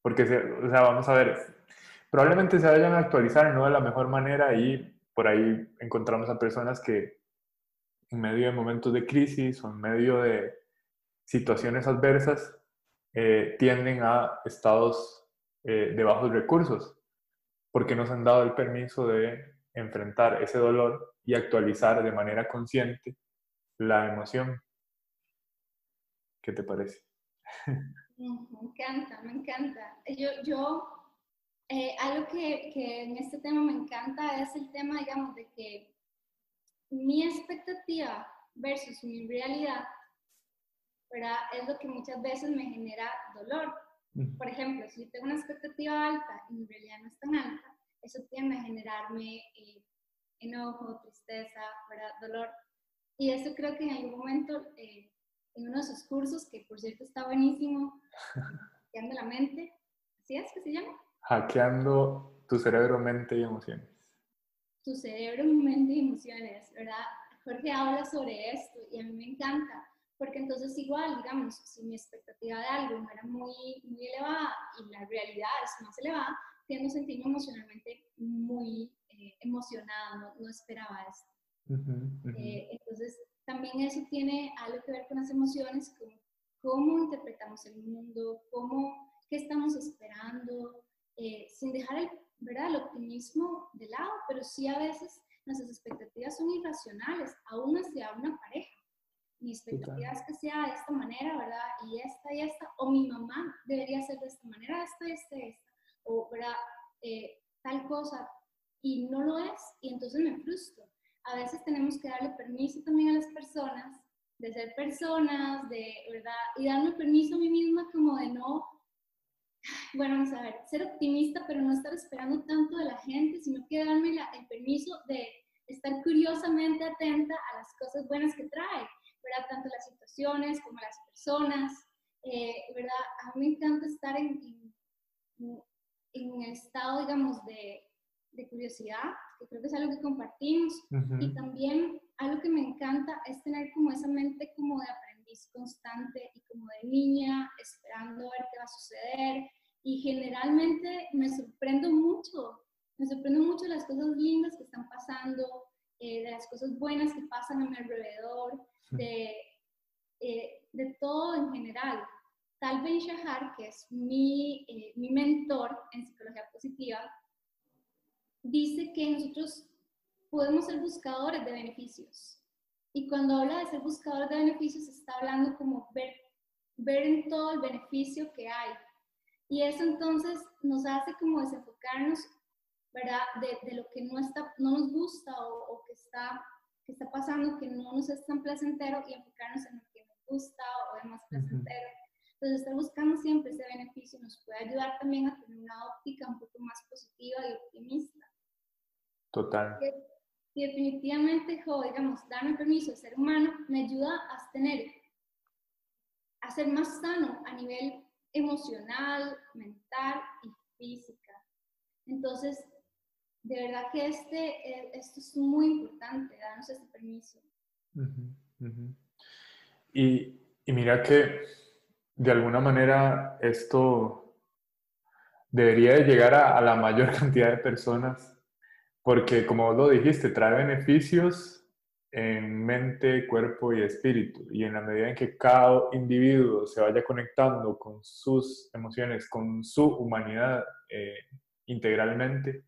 Porque, 0.03 0.23
o 0.23 0.69
sea, 0.69 0.83
vamos 0.83 1.09
a 1.09 1.15
ver, 1.15 1.37
probablemente 2.11 2.59
se 2.59 2.67
vayan 2.67 2.93
a 2.93 2.99
actualizar 2.99 3.55
no 3.55 3.65
de 3.65 3.71
la 3.71 3.81
mejor 3.81 4.09
manera 4.09 4.55
y 4.55 4.95
por 5.15 5.29
ahí 5.29 5.69
encontramos 5.81 6.29
a 6.29 6.39
personas 6.39 6.81
que 6.81 7.21
en 8.11 8.21
medio 8.21 8.47
de 8.47 8.53
momentos 8.53 8.93
de 8.93 9.07
crisis 9.07 9.63
o 9.65 9.71
en 9.71 9.81
medio 9.81 10.23
de 10.23 10.53
situaciones 11.25 11.87
adversas 11.87 12.55
eh, 13.15 13.57
tienden 13.59 14.03
a 14.03 14.41
estados 14.45 15.27
eh, 15.65 15.93
de 15.97 16.05
bajos 16.05 16.31
recursos, 16.31 16.99
porque 17.71 17.95
nos 17.95 18.11
han 18.11 18.25
dado 18.25 18.43
el 18.43 18.55
permiso 18.55 19.07
de 19.07 19.57
enfrentar 19.75 20.43
ese 20.43 20.59
dolor 20.59 21.15
y 21.25 21.35
actualizar 21.35 22.03
de 22.03 22.13
manera 22.13 22.49
consciente 22.49 23.17
la 23.79 24.13
emoción. 24.13 24.61
¿Qué 26.43 26.53
te 26.53 26.63
parece? 26.63 27.03
Me 28.19 28.29
encanta, 28.29 29.21
me 29.23 29.33
encanta. 29.33 30.01
Yo, 30.17 30.29
yo 30.45 31.02
eh, 31.69 31.97
algo 32.01 32.27
que, 32.29 32.71
que, 32.75 33.03
en 33.03 33.17
este 33.17 33.39
tema 33.39 33.61
me 33.63 33.73
encanta 33.73 34.43
es 34.43 34.55
el 34.57 34.71
tema, 34.73 34.99
digamos, 34.99 35.35
de 35.35 35.51
que 35.53 35.95
mi 36.91 37.25
expectativa 37.25 38.27
versus 38.55 39.03
mi 39.03 39.27
realidad, 39.27 39.85
¿verdad? 41.11 41.37
Es 41.55 41.67
lo 41.67 41.79
que 41.79 41.89
muchas 41.89 42.21
veces 42.21 42.51
me 42.51 42.65
genera 42.65 43.11
dolor 43.35 43.73
por 44.37 44.49
ejemplo, 44.49 44.89
si 44.91 45.07
tengo 45.07 45.25
una 45.25 45.37
expectativa 45.37 46.09
alta 46.09 46.43
y 46.51 46.55
mi 46.55 46.67
realidad 46.67 46.99
no 47.01 47.09
es 47.09 47.19
tan 47.19 47.35
alta, 47.35 47.77
eso 48.03 48.23
tiende 48.29 48.57
a 48.57 48.63
generarme 48.63 49.39
eh, 49.57 49.83
enojo, 50.41 51.01
tristeza, 51.01 51.61
dolor. 52.21 52.51
Y 53.17 53.31
eso 53.31 53.55
creo 53.55 53.77
que 53.77 53.85
en 53.85 53.91
algún 53.91 54.19
momento, 54.19 54.67
eh, 54.77 55.11
en 55.55 55.69
uno 55.69 55.79
de 55.79 55.83
sus 55.85 56.05
cursos, 56.05 56.47
que 56.51 56.67
por 56.69 56.79
cierto 56.79 57.05
está 57.05 57.25
buenísimo, 57.25 58.03
hackeando 58.35 59.15
la 59.15 59.25
mente, 59.25 59.73
¿así 60.23 60.37
es 60.37 60.53
que 60.53 60.61
se 60.61 60.73
llama? 60.73 60.93
Hackeando 61.23 62.45
tu 62.49 62.59
cerebro, 62.59 62.99
mente 62.99 63.37
y 63.37 63.43
emociones. 63.43 63.89
Tu 64.85 64.95
cerebro, 64.95 65.45
mente 65.45 65.93
y 65.93 66.01
emociones, 66.01 66.73
¿verdad? 66.73 67.05
Jorge 67.45 67.71
habla 67.71 68.05
sobre 68.05 68.53
esto 68.53 68.81
y 68.91 69.01
a 69.01 69.05
mí 69.05 69.13
me 69.13 69.25
encanta, 69.33 69.89
porque 70.19 70.39
entonces 70.39 70.77
igual, 70.79 71.17
digamos, 71.23 71.57
si 71.57 71.83
mi 71.85 71.95
expectativa 71.95 72.59
de 72.59 72.67
algo 72.67 72.99
no 72.99 73.11
era 73.11 73.23
muy, 73.25 73.83
muy 73.85 74.07
elevada 74.07 74.55
y 74.79 74.91
la 74.91 75.07
realidad 75.07 75.49
es 75.65 75.85
más 75.85 75.99
elevada, 75.99 76.39
tiendo 76.67 76.89
a 76.89 76.91
sentirme 76.91 77.25
emocionalmente 77.27 78.05
muy 78.17 78.93
eh, 79.11 79.35
emocionada, 79.41 80.35
no, 80.39 80.49
esperaba 80.49 81.05
esto. 81.09 81.33
Eh, 82.39 82.69
entonces, 82.71 83.21
también 83.45 83.81
eso 83.81 84.01
tiene 84.11 84.53
algo 84.59 84.83
que 84.85 84.93
ver 84.93 85.07
con 85.09 85.19
las 85.19 85.31
emociones, 85.31 85.95
con 85.99 86.11
cómo 86.61 86.99
interpretamos 87.05 87.67
el 87.67 87.77
mundo, 87.83 88.43
cómo, 88.51 89.19
qué 89.29 89.37
estamos 89.37 89.75
esperando, 89.77 90.85
eh, 91.17 91.47
sin 91.49 91.73
dejar 91.73 91.99
el, 91.99 92.11
¿verdad? 92.39 92.69
el 92.69 92.77
optimismo 92.77 93.69
de 93.75 93.89
lado, 93.89 94.11
pero 94.29 94.43
sí 94.43 94.69
a 94.69 94.79
veces 94.79 95.21
nuestras 95.45 95.71
expectativas 95.71 96.37
son 96.37 96.51
irracionales, 96.51 97.35
aún 97.51 97.77
hacia 97.77 98.13
una 98.13 98.39
pareja. 98.39 98.71
Mi 99.41 99.51
expectativa 99.51 100.13
es 100.13 100.23
que 100.27 100.35
sea 100.35 100.67
de 100.67 100.75
esta 100.75 100.93
manera, 100.93 101.37
¿verdad? 101.37 101.67
Y 101.87 102.01
esta 102.01 102.33
y 102.33 102.43
esta, 102.43 102.71
o 102.79 102.91
mi 102.91 103.09
mamá 103.09 103.55
debería 103.65 104.01
ser 104.03 104.19
de 104.21 104.27
esta 104.27 104.47
manera, 104.47 104.85
esta, 104.85 105.07
esta, 105.07 105.37
esta, 105.37 105.63
o, 106.05 106.31
¿verdad? 106.31 106.55
Eh, 107.03 107.41
tal 107.63 107.87
cosa, 107.89 108.29
y 108.83 109.09
no 109.09 109.21
lo 109.23 109.39
es, 109.39 109.61
y 109.81 109.95
entonces 109.95 110.21
me 110.21 110.39
frustro. 110.39 110.85
A 111.25 111.37
veces 111.37 111.63
tenemos 111.65 111.99
que 112.01 112.09
darle 112.09 112.31
permiso 112.31 112.83
también 112.85 113.11
a 113.11 113.19
las 113.21 113.27
personas 113.27 114.01
de 114.39 114.53
ser 114.53 114.75
personas, 114.75 115.69
de, 115.71 115.95
¿verdad? 116.13 116.33
Y 116.57 116.67
darme 116.67 116.93
permiso 116.93 117.37
a 117.37 117.39
mí 117.39 117.49
misma 117.49 117.89
como 117.93 118.17
de 118.17 118.29
no, 118.29 118.65
bueno, 119.95 120.17
vamos 120.17 120.33
a 120.33 120.43
ver, 120.43 120.55
ser 120.71 120.83
optimista, 120.85 121.45
pero 121.47 121.61
no 121.61 121.73
estar 121.73 121.93
esperando 121.93 122.45
tanto 122.45 122.77
de 122.77 122.85
la 122.87 122.99
gente, 122.99 123.41
sino 123.41 123.65
que 123.69 123.85
darme 123.85 124.11
el 124.11 124.47
permiso 124.49 124.99
de 125.07 125.29
estar 125.67 126.03
curiosamente 126.03 126.85
atenta 126.85 127.35
a 127.35 127.59
las 127.59 127.69
cosas 127.79 128.07
buenas 128.09 128.35
que 128.35 128.49
trae, 128.49 128.89
¿verdad? 129.23 129.47
Tanto 129.49 129.69
las 129.69 129.87
situaciones 129.87 130.61
como 130.63 130.79
las 130.81 130.97
personas, 131.07 131.73
eh, 132.25 132.55
¿verdad? 132.75 132.91
A 133.25 133.39
mí 133.39 133.49
me 133.49 133.55
encanta 133.55 133.87
estar 133.87 134.17
en, 134.19 134.75
en, 135.39 135.63
en 136.15 136.43
el 136.43 136.53
estado, 136.53 137.01
digamos, 137.01 137.45
de, 137.47 137.85
de 138.33 138.49
curiosidad, 138.49 139.15
que 139.39 139.47
creo 139.47 139.61
que 139.61 139.69
es 139.69 139.75
algo 139.75 139.91
que 139.91 140.03
compartimos, 140.03 140.75
y 141.21 141.35
también 141.35 142.01
algo 142.19 142.41
que 142.41 142.49
me 142.49 142.61
encanta 142.61 143.21
es 143.27 143.43
tener 143.43 143.71
como 143.73 143.91
esa 143.91 144.09
mente 144.09 144.53
como 144.57 144.81
de 144.81 144.87
aprendiz 144.89 145.49
constante 145.53 146.31
y 146.35 146.41
como 146.43 146.67
de 146.67 146.89
niña 146.89 147.51
esperando 147.59 148.27
a 148.27 148.33
ver 148.33 148.47
qué 148.53 148.59
va 148.59 148.65
a 148.65 148.69
suceder, 148.69 149.51
y 149.83 150.01
generalmente 150.01 151.09
me 151.13 151.29
sorprendo 151.29 151.91
mucho, 151.91 152.61
me 152.99 153.07
sorprendo 153.07 153.41
mucho 153.41 153.67
las 153.67 153.85
cosas 153.85 154.09
lindas 154.17 154.57
que 154.57 154.65
están 154.65 154.89
pasando, 154.89 155.65
eh, 155.99 156.25
de 156.25 156.31
las 156.31 156.47
cosas 156.49 156.79
buenas 156.79 157.13
que 157.13 157.23
pasan 157.23 157.63
a 157.63 157.71
mi 157.71 157.77
alrededor, 157.77 158.61
de, 158.91 159.37
eh, 160.21 160.51
de 160.73 160.97
todo 161.01 161.37
en 161.37 161.53
general. 161.53 162.03
Tal 162.59 162.83
Ben 162.83 162.99
Shahar, 162.99 163.55
que 163.57 163.69
es 163.69 163.87
mi, 163.91 164.65
eh, 164.69 164.93
mi 164.97 165.11
mentor 165.11 165.77
en 165.93 166.07
psicología 166.07 166.45
positiva, 166.53 166.99
dice 168.43 168.93
que 168.93 169.11
nosotros 169.11 169.69
podemos 170.31 170.67
ser 170.67 170.81
buscadores 170.81 171.45
de 171.45 171.53
beneficios. 171.53 172.41
Y 172.93 173.09
cuando 173.09 173.37
habla 173.37 173.59
de 173.59 173.67
ser 173.67 173.81
buscadores 173.81 174.29
de 174.31 174.37
beneficios, 174.37 174.89
está 174.89 175.15
hablando 175.19 175.57
como 175.57 175.89
ver, 175.95 176.15
ver 176.77 177.03
en 177.03 177.29
todo 177.29 177.53
el 177.53 177.61
beneficio 177.61 178.33
que 178.33 178.49
hay. 178.49 178.71
Y 179.53 179.63
eso 179.65 179.83
entonces 179.83 180.43
nos 180.63 180.87
hace 180.87 181.13
como 181.21 181.43
desenfocarnos, 181.43 182.27
¿verdad? 182.95 183.21
De, 183.43 183.69
de 183.69 183.77
lo 183.77 183.85
que 183.93 184.01
no, 184.01 184.19
está, 184.19 184.51
no 184.57 184.71
nos 184.71 184.91
gusta 184.91 185.31
o, 185.47 185.75
o, 185.75 185.85
que, 185.85 185.93
está, 185.93 186.43
que 186.87 186.93
está 186.93 187.11
pasando, 187.11 187.59
que 187.59 187.67
no 187.67 187.93
nos 187.93 188.09
es 188.09 188.25
tan 188.25 188.43
placentero 188.43 189.05
y 189.07 189.13
enfocarnos 189.13 189.67
en 189.67 189.77
lo 189.77 189.83
que 189.93 190.07
nos 190.07 190.25
gusta 190.27 190.63
o 190.91 190.97
es 190.97 191.05
más 191.05 191.21
placentero. 191.29 191.87
Entonces, 192.33 192.61
estar 192.61 192.75
buscando 192.75 193.19
siempre 193.19 193.53
ese 193.53 193.67
beneficio 193.77 194.19
nos 194.21 194.43
puede 194.47 194.71
ayudar 194.71 194.99
también 194.99 195.29
a 195.29 195.39
tener 195.39 195.59
una 195.59 195.87
óptica 195.89 196.27
un 196.29 196.39
poco 196.41 196.59
más 196.59 196.83
positiva 196.89 197.47
y 197.47 197.53
optimista. 197.53 198.27
Total. 199.33 199.79
Y 200.55 200.67
definitivamente, 200.67 201.61
jo, 201.63 201.83
digamos, 201.83 202.27
darme 202.31 202.57
permiso 202.57 202.93
de 202.93 202.97
ser 202.97 203.15
humano 203.19 203.53
me 203.69 203.85
ayuda 203.85 204.17
a 204.17 204.51
tener, 204.51 204.87
a 206.41 206.51
ser 206.51 206.69
más 206.69 207.03
sano 207.03 207.43
a 207.45 207.53
nivel 207.53 208.02
emocional, 208.33 209.37
mental 209.55 210.21
y 210.43 210.51
física. 210.77 211.33
Entonces, 212.07 212.65
de 213.43 213.67
verdad 213.67 213.85
que 213.93 214.07
este, 214.07 214.49
eh, 214.49 214.91
esto 214.95 215.21
es 215.21 215.37
muy 215.37 215.67
importante, 215.67 216.37
darnos 216.39 216.69
este 216.71 216.87
permiso. 216.87 217.41
Y, 219.93 220.41
y, 220.65 220.73
mira 220.73 221.03
que 221.03 221.43
de 222.17 222.31
alguna 222.31 222.61
manera 222.61 223.39
esto 223.43 224.39
debería 225.51 225.95
de 225.95 226.05
llegar 226.05 226.35
a, 226.35 226.57
a 226.57 226.61
la 226.61 226.77
mayor 226.77 227.13
cantidad 227.19 227.51
de 227.51 227.59
personas 227.59 228.33
porque 229.03 229.45
como 229.47 229.73
lo 229.73 229.89
dijiste, 229.89 230.31
trae 230.31 230.65
beneficios 230.65 231.62
en 232.13 232.65
mente, 232.65 233.27
cuerpo 233.27 233.73
y 233.73 233.83
espíritu. 233.83 234.47
Y 234.51 234.65
en 234.65 234.75
la 234.75 234.83
medida 234.83 235.09
en 235.09 235.15
que 235.15 235.37
cada 235.37 235.85
individuo 235.93 236.67
se 236.67 236.83
vaya 236.83 237.03
conectando 237.03 237.79
con 237.79 238.05
sus 238.05 238.71
emociones, 238.75 239.29
con 239.31 239.65
su 239.65 239.85
humanidad 239.85 240.63
eh, 240.91 241.15
integralmente, 241.67 242.67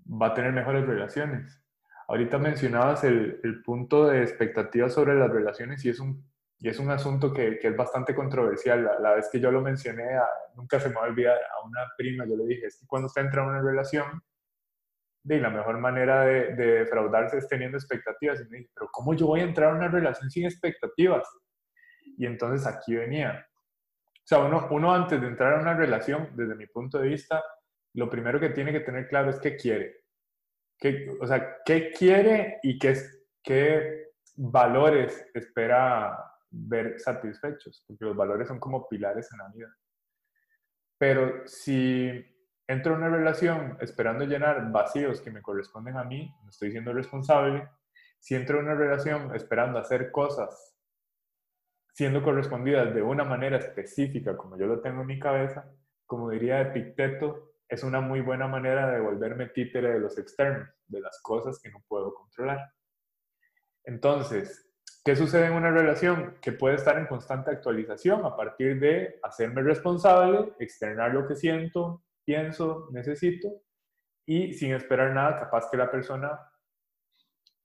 va 0.00 0.28
a 0.28 0.34
tener 0.34 0.52
mejores 0.52 0.86
relaciones. 0.86 1.60
Ahorita 2.06 2.38
mencionabas 2.38 3.02
el, 3.04 3.40
el, 3.42 3.62
punto 3.62 4.06
de 4.06 4.22
expectativas 4.22 4.94
sobre 4.94 5.14
las 5.14 5.30
relaciones 5.30 5.84
y 5.84 5.90
es 5.90 6.00
un, 6.00 6.24
y 6.58 6.68
es 6.68 6.78
un 6.78 6.90
asunto 6.90 7.32
que, 7.32 7.58
que 7.58 7.68
es 7.68 7.76
bastante 7.76 8.14
controversial. 8.14 8.84
La, 8.84 8.98
la, 9.00 9.14
vez 9.14 9.28
que 9.30 9.40
yo 9.40 9.50
lo 9.50 9.60
mencioné, 9.60 10.04
nunca 10.54 10.78
se 10.78 10.88
me 10.88 10.96
va 10.96 11.02
a 11.02 11.08
olvidar 11.08 11.36
a 11.36 11.66
una 11.66 11.80
prima, 11.96 12.24
yo 12.26 12.36
le 12.36 12.46
dije, 12.46 12.66
es 12.66 12.84
cuando 12.86 13.06
usted 13.06 13.22
entra 13.22 13.42
en 13.42 13.48
una 13.50 13.62
relación, 13.62 14.22
de 15.22 15.40
la 15.40 15.50
mejor 15.50 15.78
manera 15.78 16.24
de, 16.24 16.54
defraudarse 16.54 17.38
es 17.38 17.48
teniendo 17.48 17.76
expectativas. 17.76 18.40
Y 18.40 18.48
me 18.48 18.58
dije, 18.58 18.70
pero 18.74 18.88
¿cómo 18.92 19.14
yo 19.14 19.26
voy 19.26 19.40
a 19.40 19.44
entrar 19.44 19.70
a 19.70 19.76
una 19.76 19.88
relación 19.88 20.30
sin 20.30 20.44
expectativas? 20.44 21.28
Y 22.16 22.26
entonces 22.26 22.66
aquí 22.66 22.94
venía. 22.94 23.46
O 23.50 24.22
sea, 24.24 24.38
uno, 24.38 24.68
uno 24.70 24.94
antes 24.94 25.20
de 25.20 25.26
entrar 25.26 25.54
a 25.54 25.60
una 25.60 25.74
relación, 25.74 26.30
desde 26.34 26.54
mi 26.54 26.66
punto 26.66 26.98
de 26.98 27.08
vista, 27.08 27.42
lo 27.94 28.08
primero 28.08 28.38
que 28.38 28.50
tiene 28.50 28.72
que 28.72 28.80
tener 28.80 29.08
claro 29.08 29.30
es 29.30 29.40
qué 29.40 29.56
quiere. 29.56 30.04
Qué, 30.78 31.08
o 31.20 31.26
sea, 31.26 31.58
qué 31.64 31.90
quiere 31.90 32.58
y 32.62 32.78
qué, 32.78 32.96
qué 33.42 34.10
valores 34.36 35.26
espera 35.34 36.16
ver 36.50 36.98
satisfechos, 36.98 37.84
porque 37.86 38.04
los 38.04 38.16
valores 38.16 38.48
son 38.48 38.58
como 38.58 38.88
pilares 38.88 39.30
en 39.32 39.38
la 39.38 39.48
vida. 39.48 39.76
Pero 40.98 41.46
si 41.46 42.24
entro 42.70 42.94
en 42.94 43.00
una 43.00 43.08
relación 43.08 43.76
esperando 43.80 44.24
llenar 44.24 44.70
vacíos 44.70 45.20
que 45.20 45.32
me 45.32 45.42
corresponden 45.42 45.96
a 45.96 46.04
mí, 46.04 46.32
no 46.44 46.50
estoy 46.50 46.70
siendo 46.70 46.92
responsable. 46.92 47.68
Si 48.20 48.36
entro 48.36 48.60
en 48.60 48.66
una 48.66 48.74
relación 48.74 49.34
esperando 49.34 49.78
hacer 49.78 50.12
cosas 50.12 50.76
siendo 51.92 52.22
correspondidas 52.22 52.94
de 52.94 53.02
una 53.02 53.24
manera 53.24 53.58
específica, 53.58 54.36
como 54.36 54.56
yo 54.56 54.66
lo 54.66 54.80
tengo 54.80 55.00
en 55.00 55.08
mi 55.08 55.18
cabeza, 55.18 55.68
como 56.06 56.30
diría 56.30 56.60
Epicteto, 56.60 57.54
es 57.68 57.82
una 57.82 58.00
muy 58.00 58.20
buena 58.20 58.46
manera 58.46 58.88
de 58.90 59.00
volverme 59.00 59.48
títere 59.48 59.92
de 59.92 59.98
los 59.98 60.16
externos, 60.16 60.68
de 60.86 61.00
las 61.00 61.20
cosas 61.22 61.60
que 61.60 61.70
no 61.70 61.82
puedo 61.88 62.14
controlar. 62.14 62.72
Entonces, 63.84 64.70
¿qué 65.04 65.16
sucede 65.16 65.46
en 65.46 65.54
una 65.54 65.72
relación? 65.72 66.38
Que 66.40 66.52
puede 66.52 66.76
estar 66.76 66.98
en 66.98 67.06
constante 67.06 67.50
actualización 67.50 68.24
a 68.24 68.36
partir 68.36 68.78
de 68.78 69.18
hacerme 69.24 69.62
responsable, 69.62 70.52
externar 70.60 71.12
lo 71.12 71.26
que 71.26 71.34
siento, 71.34 72.04
pienso, 72.24 72.88
necesito, 72.92 73.62
y 74.26 74.52
sin 74.54 74.72
esperar 74.72 75.12
nada, 75.12 75.40
capaz 75.40 75.68
que 75.70 75.76
la 75.76 75.90
persona 75.90 76.38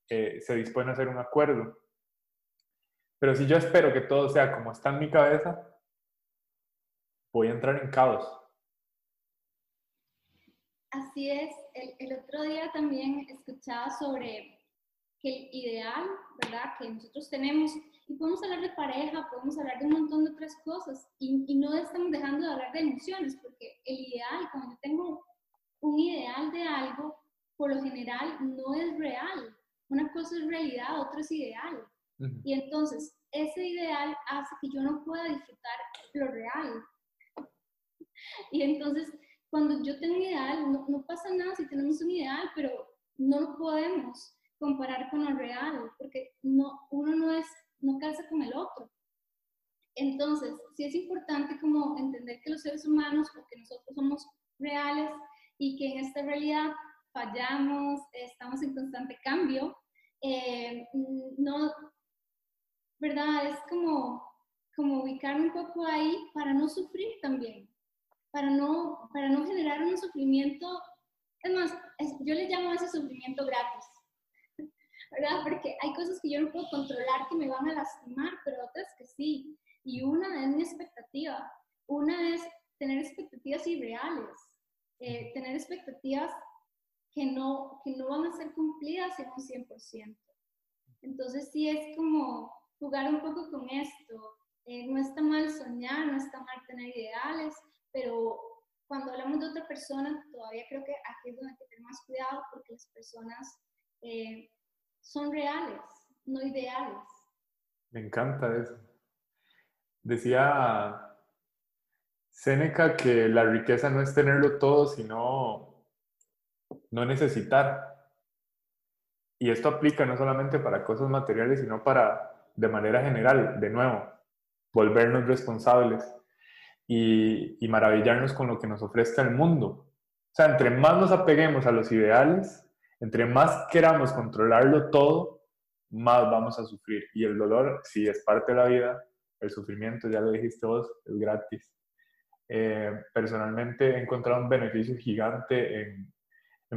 eh, 0.10 0.39
se 0.41 0.56
dispone 0.56 0.89
a 0.89 0.93
hacer 0.93 1.08
un 1.08 1.18
acuerdo. 1.18 1.78
Pero 3.20 3.36
si 3.36 3.45
yo 3.47 3.58
espero 3.58 3.93
que 3.93 4.01
todo 4.01 4.30
sea 4.30 4.53
como 4.53 4.72
está 4.72 4.89
en 4.89 4.99
mi 4.99 5.10
cabeza, 5.10 5.68
voy 7.34 7.47
a 7.47 7.51
entrar 7.51 7.84
en 7.84 7.89
caos. 7.89 8.26
Así 10.91 11.30
es. 11.30 11.53
El, 11.74 11.95
el 11.99 12.20
otro 12.20 12.43
día 12.43 12.72
también 12.72 13.28
escuchaba 13.30 13.89
sobre 13.91 14.60
que 15.20 15.30
el 15.30 15.49
ideal, 15.51 16.06
¿verdad? 16.41 16.74
Que 16.80 16.89
nosotros 16.89 17.30
tenemos 17.30 17.72
y 18.08 18.16
podemos 18.16 18.43
hablar 18.43 18.62
de 18.62 18.70
pareja, 18.70 19.28
podemos 19.30 19.58
hablar 19.58 19.80
de 19.80 19.86
un 19.86 19.93
montón 19.93 20.26
de 20.26 20.32
otras 20.32 20.56
cosas 20.64 21.08
y, 21.20 21.43
y 21.47 21.56
no 21.56 21.74
estamos 21.74 22.12
dejando 22.12 22.45
de 22.45 22.53
hablar 22.53 22.72
de 22.72 22.80
emociones, 22.80 23.36
porque 23.41 23.82
el 23.86 23.99
ideal, 23.99 24.49
cuando 24.51 24.72
yo 24.72 24.78
tengo 24.82 25.26
un 25.82 25.99
ideal 25.99 26.51
de 26.51 26.64
algo, 26.64 27.18
por 27.58 27.74
lo 27.74 27.82
general, 27.82 28.38
no 28.41 28.74
es 28.74 28.97
real. 28.97 29.58
Una 29.89 30.12
cosa 30.12 30.36
es 30.38 30.47
realidad, 30.47 30.99
otra 30.99 31.22
es 31.22 31.32
ideal. 31.32 31.86
Y 32.43 32.53
entonces, 32.53 33.16
ese 33.32 33.68
ideal 33.68 34.16
hace 34.28 34.56
que 34.62 34.70
yo 34.70 34.82
no 34.82 35.03
pueda 35.03 35.26
disfrutar 35.26 35.78
lo 36.14 36.28
real. 36.28 36.84
Y 38.51 38.62
entonces, 38.62 39.14
cuando 39.49 39.84
yo 39.84 39.99
tengo 39.99 40.16
un 40.16 40.22
ideal, 40.22 40.72
no, 40.72 40.86
no, 40.88 41.06
pasa 41.06 41.34
nada 41.34 41.56
si 41.56 41.68
tenemos 41.68 42.01
un 42.01 42.12
ideal, 42.12 42.49
pero 42.56 42.72
no 43.18 43.41
lo 43.41 43.58
podemos 43.58 44.38
comparar 44.58 45.10
con 45.10 45.26
lo 45.26 45.38
real, 45.38 45.91
porque 45.97 46.34
no, 46.41 46.80
uno 46.91 47.16
no, 47.16 47.32
es, 47.32 47.47
no 47.86 47.99
calza 47.99 48.27
con 48.29 48.41
el 48.41 48.53
otro. 48.53 48.89
Entonces, 49.95 50.53
sí 50.75 50.83
es 50.83 50.95
importante 50.95 51.59
como 51.59 51.97
entender 51.97 52.41
que 52.43 52.51
los 52.51 52.61
seres 52.61 52.86
humanos, 52.86 53.29
porque 53.33 53.57
nosotros 53.57 53.95
somos 53.95 54.27
reales 54.59 55.09
y 55.57 55.77
que 55.77 55.91
en 55.91 56.05
esta 56.05 56.21
realidad 56.21 56.73
fallamos, 57.13 58.01
estamos 58.11 58.61
en 58.61 58.75
constante 58.75 59.17
cambio, 59.23 59.75
eh, 60.21 60.86
no, 61.38 61.71
¿verdad? 62.99 63.47
Es 63.47 63.59
como, 63.69 64.21
como 64.75 65.03
ubicarme 65.03 65.45
un 65.45 65.53
poco 65.53 65.86
ahí 65.86 66.17
para 66.33 66.53
no 66.53 66.67
sufrir 66.67 67.07
también, 67.21 67.69
para 68.31 68.49
no, 68.49 69.09
para 69.13 69.29
no 69.29 69.45
generar 69.45 69.81
un 69.81 69.97
sufrimiento, 69.97 70.81
es 71.43 71.53
más, 71.53 71.73
yo 72.19 72.33
le 72.33 72.49
llamo 72.49 72.71
a 72.71 72.75
ese 72.75 72.89
sufrimiento 72.89 73.45
gratis, 73.45 73.86
¿verdad? 75.20 75.43
Porque 75.43 75.78
hay 75.82 75.93
cosas 75.93 76.20
que 76.22 76.32
yo 76.32 76.41
no 76.41 76.51
puedo 76.51 76.70
controlar 76.70 77.28
que 77.30 77.36
me 77.36 77.49
van 77.49 77.70
a 77.70 77.74
lastimar, 77.74 78.34
pero 78.43 78.66
otras 78.66 78.88
que 78.97 79.05
sí. 79.05 79.57
Y 79.84 80.03
una 80.03 80.43
es 80.43 80.55
mi 80.55 80.63
expectativa, 80.63 81.51
una 81.88 82.34
es 82.34 82.41
tener 82.80 82.99
expectativas 82.99 83.66
irreales, 83.68 84.49
eh, 84.99 85.32
tener 85.34 85.55
expectativas 85.55 86.32
que 87.11 87.26
no, 87.26 87.82
que 87.84 87.95
no 87.95 88.09
van 88.09 88.26
a 88.26 88.36
ser 88.36 88.53
cumplidas 88.53 89.18
en 89.20 89.28
un 89.28 89.68
100%. 89.68 90.18
Entonces 91.01 91.49
sí 91.51 91.70
es 91.70 91.95
como 91.95 92.51
jugar 92.80 93.13
un 93.13 93.22
poco 93.22 93.49
con 93.51 93.70
esto. 93.70 94.38
Eh, 94.66 94.88
no 94.88 94.99
está 94.99 95.22
mal 95.22 95.49
soñar, 95.49 96.07
no 96.07 96.18
está 96.18 96.39
mal 96.39 96.57
tener 96.68 96.95
ideales, 96.97 97.53
pero 97.91 98.39
cuando 98.88 99.11
hablamos 99.11 99.39
de 99.39 99.47
otra 99.47 99.68
persona, 99.68 100.26
todavía 100.32 100.66
creo 100.70 100.84
que 100.84 100.91
aquí 100.93 101.30
es 101.30 101.36
donde 101.36 101.51
hay 101.51 101.57
que 101.57 101.66
tener 101.66 101.84
más 101.84 102.01
cuidado 102.05 102.41
porque 102.51 102.74
las 102.74 102.88
personas 102.88 103.59
eh, 104.01 104.49
son 105.06 105.32
reales, 105.32 105.80
no 106.26 106.41
ideales. 106.41 106.97
Me 107.91 108.01
encanta 108.01 108.53
eso. 108.58 108.76
Decía 110.01 111.16
Séneca 112.30 112.97
que 112.97 113.30
la 113.30 113.43
riqueza 113.43 113.89
no 113.89 114.01
es 114.01 114.14
tenerlo 114.14 114.58
todo, 114.58 114.88
sino 114.88 115.86
no 116.91 117.06
necesitar. 117.06 118.10
Y 119.39 119.51
esto 119.51 119.70
aplica 119.70 120.06
no 120.06 120.18
solamente 120.18 120.60
para 120.60 120.84
cosas 120.84 121.08
materiales, 121.08 121.60
sino 121.60 121.84
para, 121.84 122.49
de 122.56 122.68
manera 122.68 123.01
general, 123.01 123.60
de 123.60 123.70
nuevo, 123.70 124.12
volvernos 124.74 125.28
responsables 125.28 126.03
y, 126.88 127.64
y 127.64 127.70
maravillarnos 127.70 128.34
con 128.34 128.47
lo 128.47 128.60
que 128.60 128.68
nos 128.68 128.82
ofrezca 128.82 129.22
el 129.22 129.32
mundo. 129.32 129.68
O 129.68 130.36
sea, 130.36 130.47
entre 130.47 130.72
más 130.72 130.97
nos 130.99 131.12
apeguemos 131.12 131.66
a 131.66 131.72
los 131.72 131.91
ideales, 131.91 132.64
entre 132.99 133.25
más 133.25 133.67
queramos 133.71 134.11
controlarlo 134.13 134.89
todo, 134.89 135.41
más 135.91 136.29
vamos 136.29 136.59
a 136.59 136.65
sufrir. 136.65 137.05
Y 137.13 137.25
el 137.25 137.37
dolor, 137.37 137.81
si 137.83 138.07
es 138.07 138.23
parte 138.23 138.51
de 138.51 138.57
la 138.57 138.65
vida, 138.65 139.03
el 139.39 139.49
sufrimiento, 139.49 140.09
ya 140.09 140.21
lo 140.21 140.31
dijiste 140.31 140.65
vos, 140.65 140.91
es 141.05 141.17
gratis. 141.17 141.71
Eh, 142.47 142.91
personalmente 143.13 143.91
he 143.91 144.01
encontrado 144.01 144.41
un 144.41 144.49
beneficio 144.49 144.95
gigante 144.97 145.81
en, 145.81 146.13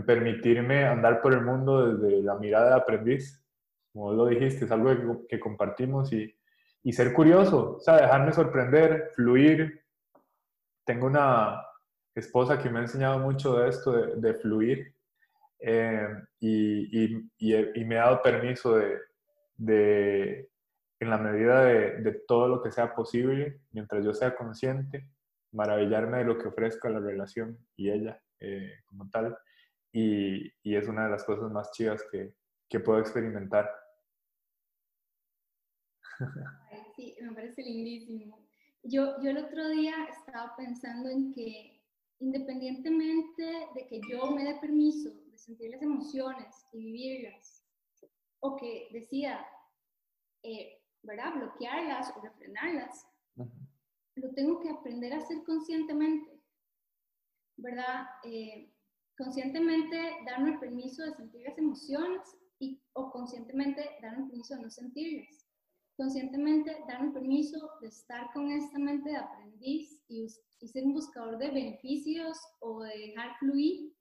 permitirme 0.06 0.84
andar 0.84 1.20
por 1.20 1.32
el 1.32 1.42
mundo 1.42 1.92
desde 1.92 2.22
la 2.22 2.36
mirada 2.36 2.68
de 2.68 2.76
aprendiz. 2.76 3.44
Como 3.92 4.12
lo 4.12 4.26
dijiste, 4.26 4.64
es 4.64 4.70
algo 4.70 5.26
que, 5.26 5.40
compartimos 5.40 6.12
y, 6.12 6.34
ser 6.92 7.12
curioso, 7.12 7.76
o 7.76 7.80
sea, 7.80 7.96
dejarme 7.96 8.32
sorprender, 8.32 9.10
fluir. 9.14 9.84
Tengo 10.86 11.06
una 11.06 11.62
esposa 12.14 12.58
que 12.58 12.70
me 12.70 12.78
ha 12.78 12.82
enseñado 12.82 13.18
mucho 13.18 13.58
de 13.58 13.68
esto, 13.68 13.92
de 13.92 14.34
fluir. 14.34 14.94
Eh, 15.60 16.08
y, 16.40 17.04
y, 17.04 17.26
y, 17.38 17.84
me 17.84 17.98
ha 17.98 18.04
dado 18.04 18.22
permiso 18.22 18.76
de, 18.76 18.96
de 19.56 20.48
en 21.00 21.10
la 21.10 21.18
medida 21.18 21.64
de, 21.64 22.00
de, 22.00 22.12
todo 22.26 22.48
lo 22.48 22.62
que 22.62 22.70
sea 22.70 22.94
posible, 22.94 23.60
mientras 23.72 24.04
yo 24.04 24.14
sea 24.14 24.36
consciente, 24.36 25.08
maravillarme 25.52 26.18
de 26.18 26.24
lo 26.24 26.38
que 26.38 26.48
ofrezca 26.48 26.88
la 26.88 27.00
relación 27.00 27.58
y 27.76 27.90
ella 27.90 28.20
eh, 28.40 28.72
como 28.86 29.08
tal. 29.10 29.36
Y, 29.92 30.52
y, 30.62 30.76
es 30.76 30.86
una 30.86 31.04
de 31.04 31.10
las 31.10 31.24
cosas 31.24 31.50
más 31.50 31.72
chivas 31.72 32.04
que, 32.10 32.34
que 32.68 32.80
puedo 32.80 33.00
experimentar. 33.00 33.68
sí, 36.96 37.16
me 37.20 37.32
parece 37.32 37.62
lindísimo. 37.62 38.46
Yo, 38.82 39.20
yo 39.22 39.30
el 39.30 39.38
otro 39.38 39.68
día 39.70 39.94
estaba 40.10 40.54
pensando 40.56 41.08
en 41.08 41.32
que 41.32 41.80
independientemente 42.20 43.68
de 43.74 43.86
que 43.86 44.00
yo 44.08 44.30
me 44.30 44.44
dé 44.44 44.56
permiso 44.60 45.10
sentir 45.38 45.70
las 45.70 45.82
emociones 45.82 46.66
y 46.72 46.78
vivirlas, 46.78 47.64
o 48.40 48.56
que 48.56 48.88
decida, 48.92 49.46
eh, 50.42 50.80
¿verdad?, 51.02 51.34
bloquearlas 51.34 52.12
o 52.16 52.20
refrenarlas, 52.20 53.06
lo 54.16 54.34
tengo 54.34 54.58
que 54.60 54.70
aprender 54.70 55.12
a 55.12 55.18
hacer 55.18 55.44
conscientemente, 55.44 56.42
¿verdad? 57.56 58.06
Eh, 58.24 58.72
conscientemente 59.16 59.96
darme 60.26 60.52
el 60.52 60.58
permiso 60.58 61.04
de 61.04 61.14
sentir 61.14 61.42
las 61.42 61.58
emociones 61.58 62.36
y, 62.58 62.80
o 62.94 63.10
conscientemente 63.10 63.88
darme 64.02 64.24
el 64.24 64.28
permiso 64.28 64.56
de 64.56 64.62
no 64.62 64.70
sentirlas. 64.70 65.46
Conscientemente 65.96 66.76
darme 66.88 67.08
el 67.08 67.12
permiso 67.12 67.70
de 67.80 67.88
estar 67.88 68.32
con 68.32 68.50
esta 68.50 68.78
mente 68.78 69.10
de 69.10 69.16
aprendiz 69.16 70.00
y, 70.08 70.28
y 70.60 70.68
ser 70.68 70.84
un 70.84 70.94
buscador 70.94 71.38
de 71.38 71.50
beneficios 71.50 72.38
o 72.60 72.82
de 72.82 72.96
dejar 72.98 73.36
fluir 73.38 73.97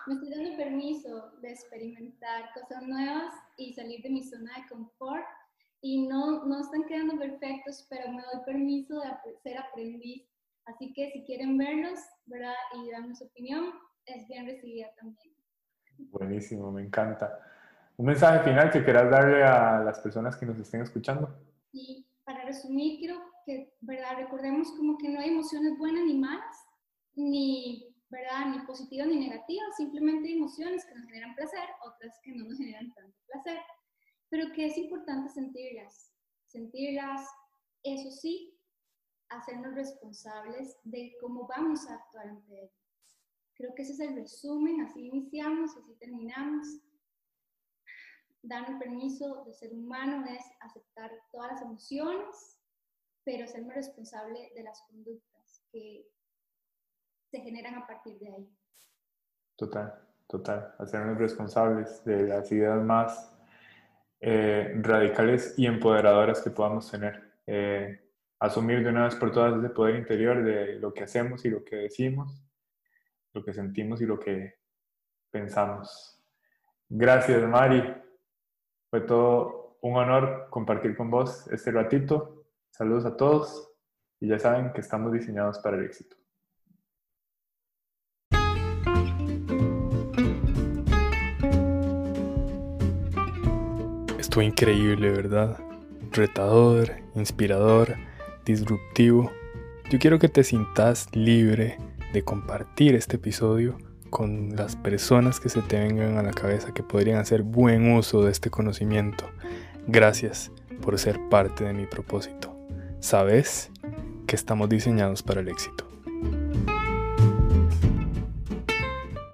Me 0.07 0.15
estoy 0.15 0.31
dando 0.31 0.57
permiso 0.57 1.33
de 1.41 1.51
experimentar 1.51 2.53
cosas 2.55 2.83
nuevas 2.83 3.33
y 3.57 3.73
salir 3.73 4.03
de 4.03 4.11
mi 4.11 4.23
zona 4.23 4.53
de 4.57 4.69
confort 4.69 5.25
y 5.81 6.07
no, 6.07 6.45
no 6.45 6.61
están 6.61 6.85
quedando 6.85 7.19
perfectos, 7.19 7.87
pero 7.89 8.13
me 8.13 8.23
doy 8.23 8.45
permiso 8.45 9.01
de 9.01 9.37
ser 9.43 9.59
aprendiz. 9.59 10.27
Así 10.67 10.93
que 10.93 11.11
si 11.11 11.25
quieren 11.25 11.57
verlos, 11.59 11.99
¿verdad? 12.27 12.55
Y 12.77 12.91
darme 12.91 13.15
su 13.15 13.25
opinión, 13.25 13.73
es 14.07 14.27
bien 14.29 14.47
recibida 14.47 14.93
también. 14.97 15.35
Buenísimo, 15.99 16.71
me 16.71 16.83
encanta. 16.83 17.41
¿Un 17.97 18.07
mensaje 18.07 18.49
final 18.49 18.71
que 18.71 18.83
quieras 18.83 19.11
darle 19.11 19.43
a 19.43 19.81
las 19.81 20.01
personas 20.01 20.37
que 20.37 20.47
nos 20.47 20.59
estén 20.59 20.81
escuchando? 20.81 21.39
Y 21.73 22.07
para 22.25 22.45
resumir, 22.45 22.99
quiero 22.99 23.21
que, 23.45 23.75
¿verdad? 23.81 24.17
Recordemos 24.17 24.71
como 24.73 24.97
que 24.97 25.09
no 25.09 25.21
hay 25.21 25.31
emociones 25.31 25.77
buenas 25.77 26.05
ni 26.05 26.15
malas, 26.15 26.57
ni, 27.15 27.95
¿verdad? 28.09 28.47
Ni 28.47 28.61
positivas 28.67 29.09
ni 29.09 29.19
negativas, 29.19 29.77
simplemente 29.77 30.33
emociones 30.33 30.85
que 30.87 30.95
nos 30.95 31.05
generan 31.07 31.35
placer, 31.35 31.69
otras 31.85 32.19
que 32.23 32.33
no 32.33 32.45
nos 32.45 32.57
generan 32.57 32.93
tanto 32.95 33.17
placer, 33.27 33.59
pero 34.31 34.51
que 34.53 34.67
es 34.67 34.79
importante 34.79 35.29
sentirlas. 35.29 36.13
Sentirlas, 36.47 37.29
eso 37.83 38.11
sí, 38.11 38.59
hacernos 39.31 39.75
responsables 39.75 40.77
de 40.85 41.17
cómo 41.21 41.47
vamos 41.47 41.89
a 41.89 41.95
actuar 41.95 42.29
ante 42.29 42.63
ellas. 42.63 42.73
Creo 43.55 43.75
que 43.75 43.83
ese 43.83 43.93
es 43.93 44.01
el 44.01 44.17
resumen, 44.17 44.81
así 44.81 45.07
iniciamos, 45.07 45.77
así 45.77 45.95
terminamos. 45.95 46.67
Darnos 48.43 48.81
permiso 48.81 49.45
de 49.45 49.53
ser 49.53 49.73
humano 49.73 50.25
es 50.27 50.45
aceptar 50.61 51.11
todas 51.31 51.53
las 51.53 51.63
emociones, 51.63 52.59
pero 53.25 53.47
serme 53.47 53.75
responsable 53.75 54.51
de 54.55 54.63
las 54.63 54.83
conductas 54.83 55.63
que 55.71 56.07
se 57.31 57.41
generan 57.41 57.75
a 57.75 57.87
partir 57.87 58.19
de 58.19 58.29
ahí. 58.33 58.49
Total, 59.57 60.09
total. 60.27 60.75
Hacernos 60.79 61.19
responsables 61.19 62.03
de 62.05 62.29
las 62.29 62.51
ideas 62.51 62.83
más 62.83 63.37
eh, 64.21 64.73
radicales 64.81 65.55
y 65.59 65.67
empoderadoras 65.67 66.41
que 66.41 66.51
podamos 66.51 66.91
tener. 66.91 67.31
Eh, 67.47 68.00
asumir 68.41 68.83
de 68.83 68.91
una 68.91 69.05
vez 69.05 69.15
por 69.15 69.31
todas 69.31 69.57
ese 69.59 69.71
poder 69.71 69.97
interior 69.97 70.43
de 70.43 70.79
lo 70.81 70.93
que 70.93 71.05
hacemos 71.05 71.45
y 71.45 71.51
lo 71.51 71.65
que 71.65 71.77
decimos 71.77 72.43
lo 73.33 73.45
que 73.45 73.53
sentimos 73.53 74.01
y 74.01 74.07
lo 74.07 74.19
que 74.19 74.59
pensamos. 75.31 76.19
Gracias, 76.89 77.47
Mari. 77.49 77.95
Fue 78.91 79.03
todo 79.03 79.79
un 79.83 79.97
honor 79.97 80.49
compartir 80.51 80.97
con 80.97 81.11
vos 81.11 81.47
este 81.49 81.71
ratito. 81.71 82.45
Saludos 82.71 83.07
a 83.07 83.17
todos 83.17 83.73
y 84.19 84.29
ya 84.29 84.39
saben 84.39 84.73
que 84.73 84.81
estamos 84.81 85.13
diseñados 85.13 85.59
para 85.61 85.77
el 85.77 85.85
éxito. 85.85 86.17
Estuvo 94.19 94.43
increíble, 94.43 95.11
¿verdad? 95.11 95.59
Retador, 96.13 96.89
inspirador, 97.15 97.97
disruptivo. 98.51 99.31
Yo 99.91 99.99
quiero 99.99 100.19
que 100.19 100.29
te 100.29 100.45
sintas 100.45 101.09
libre 101.13 101.79
de 102.13 102.23
compartir 102.23 102.95
este 102.95 103.17
episodio 103.17 103.79
con 104.11 104.57
las 104.57 104.77
personas 104.77 105.41
que 105.41 105.49
se 105.49 105.63
te 105.63 105.79
vengan 105.79 106.19
a 106.19 106.23
la 106.23 106.33
cabeza 106.33 106.75
que 106.75 106.83
podrían 106.83 107.19
hacer 107.19 107.43
buen 107.43 107.93
uso 107.93 108.25
de 108.25 108.33
este 108.33 108.51
conocimiento. 108.51 109.25
Gracias 109.87 110.51
por 110.83 110.99
ser 110.99 111.19
parte 111.29 111.65
de 111.65 111.73
mi 111.73 111.87
propósito. 111.87 112.57
Sabes 113.01 113.71
que 114.27 114.37
estamos 114.37 114.69
diseñados 114.69 115.23
para 115.23 115.41
el 115.41 115.49
éxito. 115.49 115.90